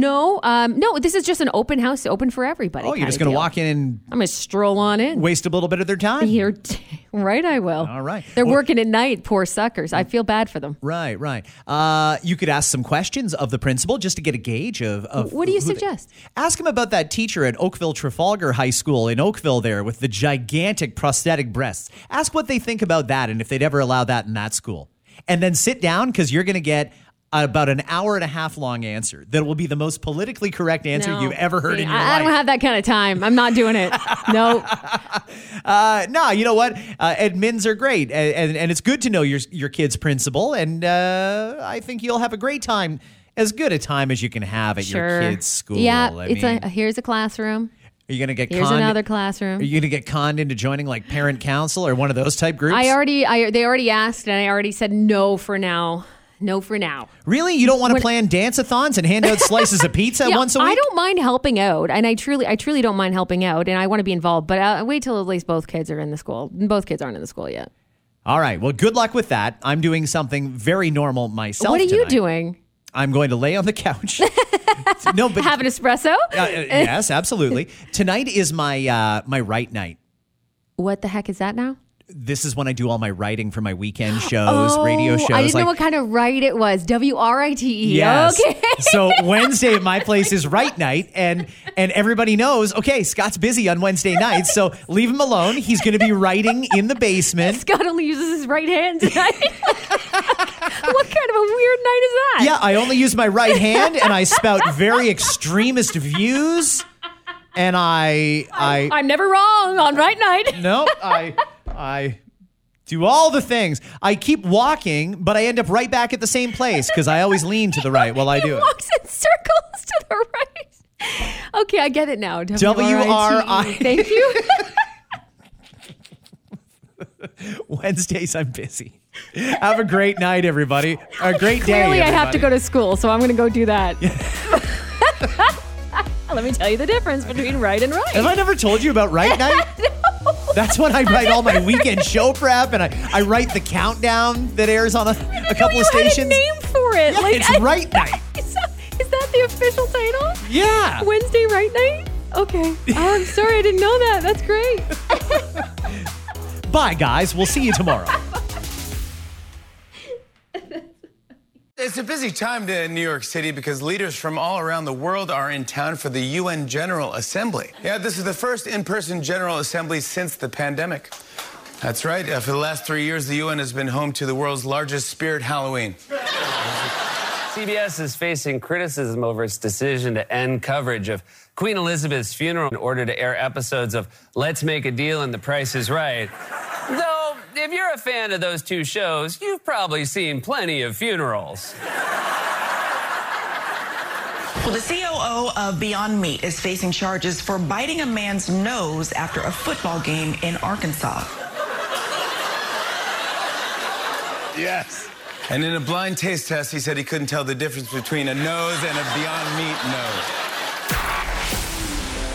[0.00, 0.98] No, um, no.
[0.98, 2.86] This is just an open house, open for everybody.
[2.88, 5.20] Oh, you're just going to walk in and I'm going to stroll on in.
[5.20, 6.26] waste a little bit of their time.
[6.26, 6.54] You're
[7.12, 7.44] right.
[7.44, 7.86] I will.
[7.86, 8.24] All right.
[8.34, 9.24] They're Well- working at night.
[9.24, 9.92] Poor suckers.
[9.92, 10.76] I feel bad for them.
[10.80, 11.46] Right, right.
[11.66, 15.04] Uh, you could ask some questions of the principal just to get a gauge of.
[15.06, 16.10] of What do you who they- suggest?
[16.36, 20.08] ask him about that teacher at Oakville Trafalgar High School in Oakville there with the
[20.08, 21.88] gigantic prosthetic breasts.
[22.10, 24.90] Ask what they think about that and if they'd ever allow that in that school.
[25.28, 26.92] And then sit down because you're going to get
[27.42, 30.86] about an hour and a half long answer that will be the most politically correct
[30.86, 31.20] answer No.
[31.22, 33.24] you've ever heard in your I, I don't have that kind of time.
[33.24, 33.92] I'm not doing it.
[34.32, 34.64] no.
[35.64, 36.72] Uh, no, you know what?
[36.98, 40.54] Uh, admins are great, and, and, and it's good to know your your kid's principal,
[40.54, 43.00] and uh, I think you'll have a great time,
[43.36, 45.22] as good a time as you can have at Sure.
[45.22, 45.78] your kid's school.
[45.78, 47.70] Yeah, I it's mean, a here's a classroom.
[48.08, 48.82] are you gonna get Here's conned?
[48.82, 49.60] another classroom.
[49.60, 52.56] Are you gonna get conned into joining like parent council or one of those type
[52.56, 52.76] groups?
[52.76, 56.04] I already, I they already asked, and I already said no for now.
[56.40, 57.08] No for now.
[57.26, 60.36] really, you don't want to When- plan dance-a-thons and hand out slices of pizza Yeah,
[60.36, 60.68] once a week?
[60.68, 63.78] I don't mind helping out, and I truly, I truly don't mind helping out, and
[63.78, 64.46] I want to be involved.
[64.46, 66.50] But uh, wait till at least both kids are in the school.
[66.52, 67.72] Both kids aren't in the school yet.
[68.26, 68.60] All right.
[68.60, 69.58] Well, good luck with that.
[69.62, 71.70] I'm doing something very normal myself.
[71.70, 72.56] what are you doing?
[72.94, 74.20] I'm going to lay on the couch.
[75.14, 76.14] no, but Have an espresso?
[76.32, 77.68] Uh, uh, yes, absolutely.
[77.92, 79.98] Tonight is my uh, my right night.
[80.76, 81.76] what the heck is that now?
[82.08, 85.30] This is when I do all my writing for my weekend shows, radio shows.
[85.30, 86.84] Oh, I didn't like- know what kind of right it was.
[86.84, 87.96] W R I T E.
[87.96, 88.40] Yes.
[88.40, 88.60] Okay.
[88.80, 91.46] so Wednesday at my place is right night, and
[91.76, 92.74] and everybody knows.
[92.74, 95.56] Okay, Scott's busy on Wednesday nights, so leave him alone.
[95.56, 97.56] He's going to be writing in the basement.
[97.58, 99.32] Scott only uses his right hand tonight.
[100.12, 102.40] what kind of a weird night is that?
[102.44, 106.84] Yeah, I only use my right hand, and I spout very extremist views.
[107.56, 110.60] And I, I, I'm never wrong on right night.
[110.60, 111.36] no, I,
[111.76, 112.20] I
[112.86, 113.80] do all the things.
[114.02, 117.22] I keep walking, but I end up right back at the same place because I
[117.22, 118.60] always lean to the right while I do it.
[118.60, 120.50] walks in circles to the right.
[121.62, 122.44] Okay, I get it now.
[122.44, 123.74] W-R-I-T-E.
[123.74, 124.34] Thank you.
[127.68, 129.00] Wednesdays, I'm busy.
[129.34, 130.98] Have a great night, everybody.
[131.22, 131.82] A great day.
[131.82, 133.96] Clearly, I have to go to school, so I'm going to go do that.
[136.34, 138.08] Let me tell you the difference between right and right.
[138.08, 139.64] Have I never told you about Right Night?
[140.54, 144.54] That's when I write all my weekend show prep and I, I write the countdown
[144.56, 145.10] that airs on a,
[145.50, 146.28] a couple of stations.
[146.28, 147.14] name for it.
[147.14, 148.20] Yeah, like it's Right Night.
[148.38, 150.32] Is that, is that the official title?
[150.48, 151.02] Yeah.
[151.02, 152.08] Wednesday Right Night?
[152.36, 152.74] Okay.
[152.96, 154.20] Oh, I'm sorry, I didn't know that.
[154.22, 154.80] That's great.
[156.72, 157.34] Bye, guys.
[157.34, 158.06] We'll see you tomorrow.
[161.94, 165.30] It's a busy time in New York City because leaders from all around the world
[165.30, 167.70] are in town for the UN General Assembly.
[167.84, 171.12] Yeah, this is the first in person General Assembly since the pandemic.
[171.80, 172.28] That's right.
[172.28, 175.08] Uh, for the last three years, the UN has been home to the world's largest
[175.08, 175.94] spirit Halloween.
[177.54, 181.22] CBS is facing criticism over its decision to end coverage of
[181.54, 185.38] Queen Elizabeth's funeral in order to air episodes of Let's Make a Deal and The
[185.38, 186.28] Price is Right.
[187.64, 191.74] Though, if you're a fan of those two shows, you've probably seen plenty of funerals.
[194.56, 199.40] Well, the COO of Beyond Meat is facing charges for biting a man's nose after
[199.40, 201.24] a football game in Arkansas.
[204.58, 205.08] Yes.
[205.48, 208.34] And in a blind taste test, he said he couldn't tell the difference between a
[208.34, 210.53] nose and a Beyond Meat nose.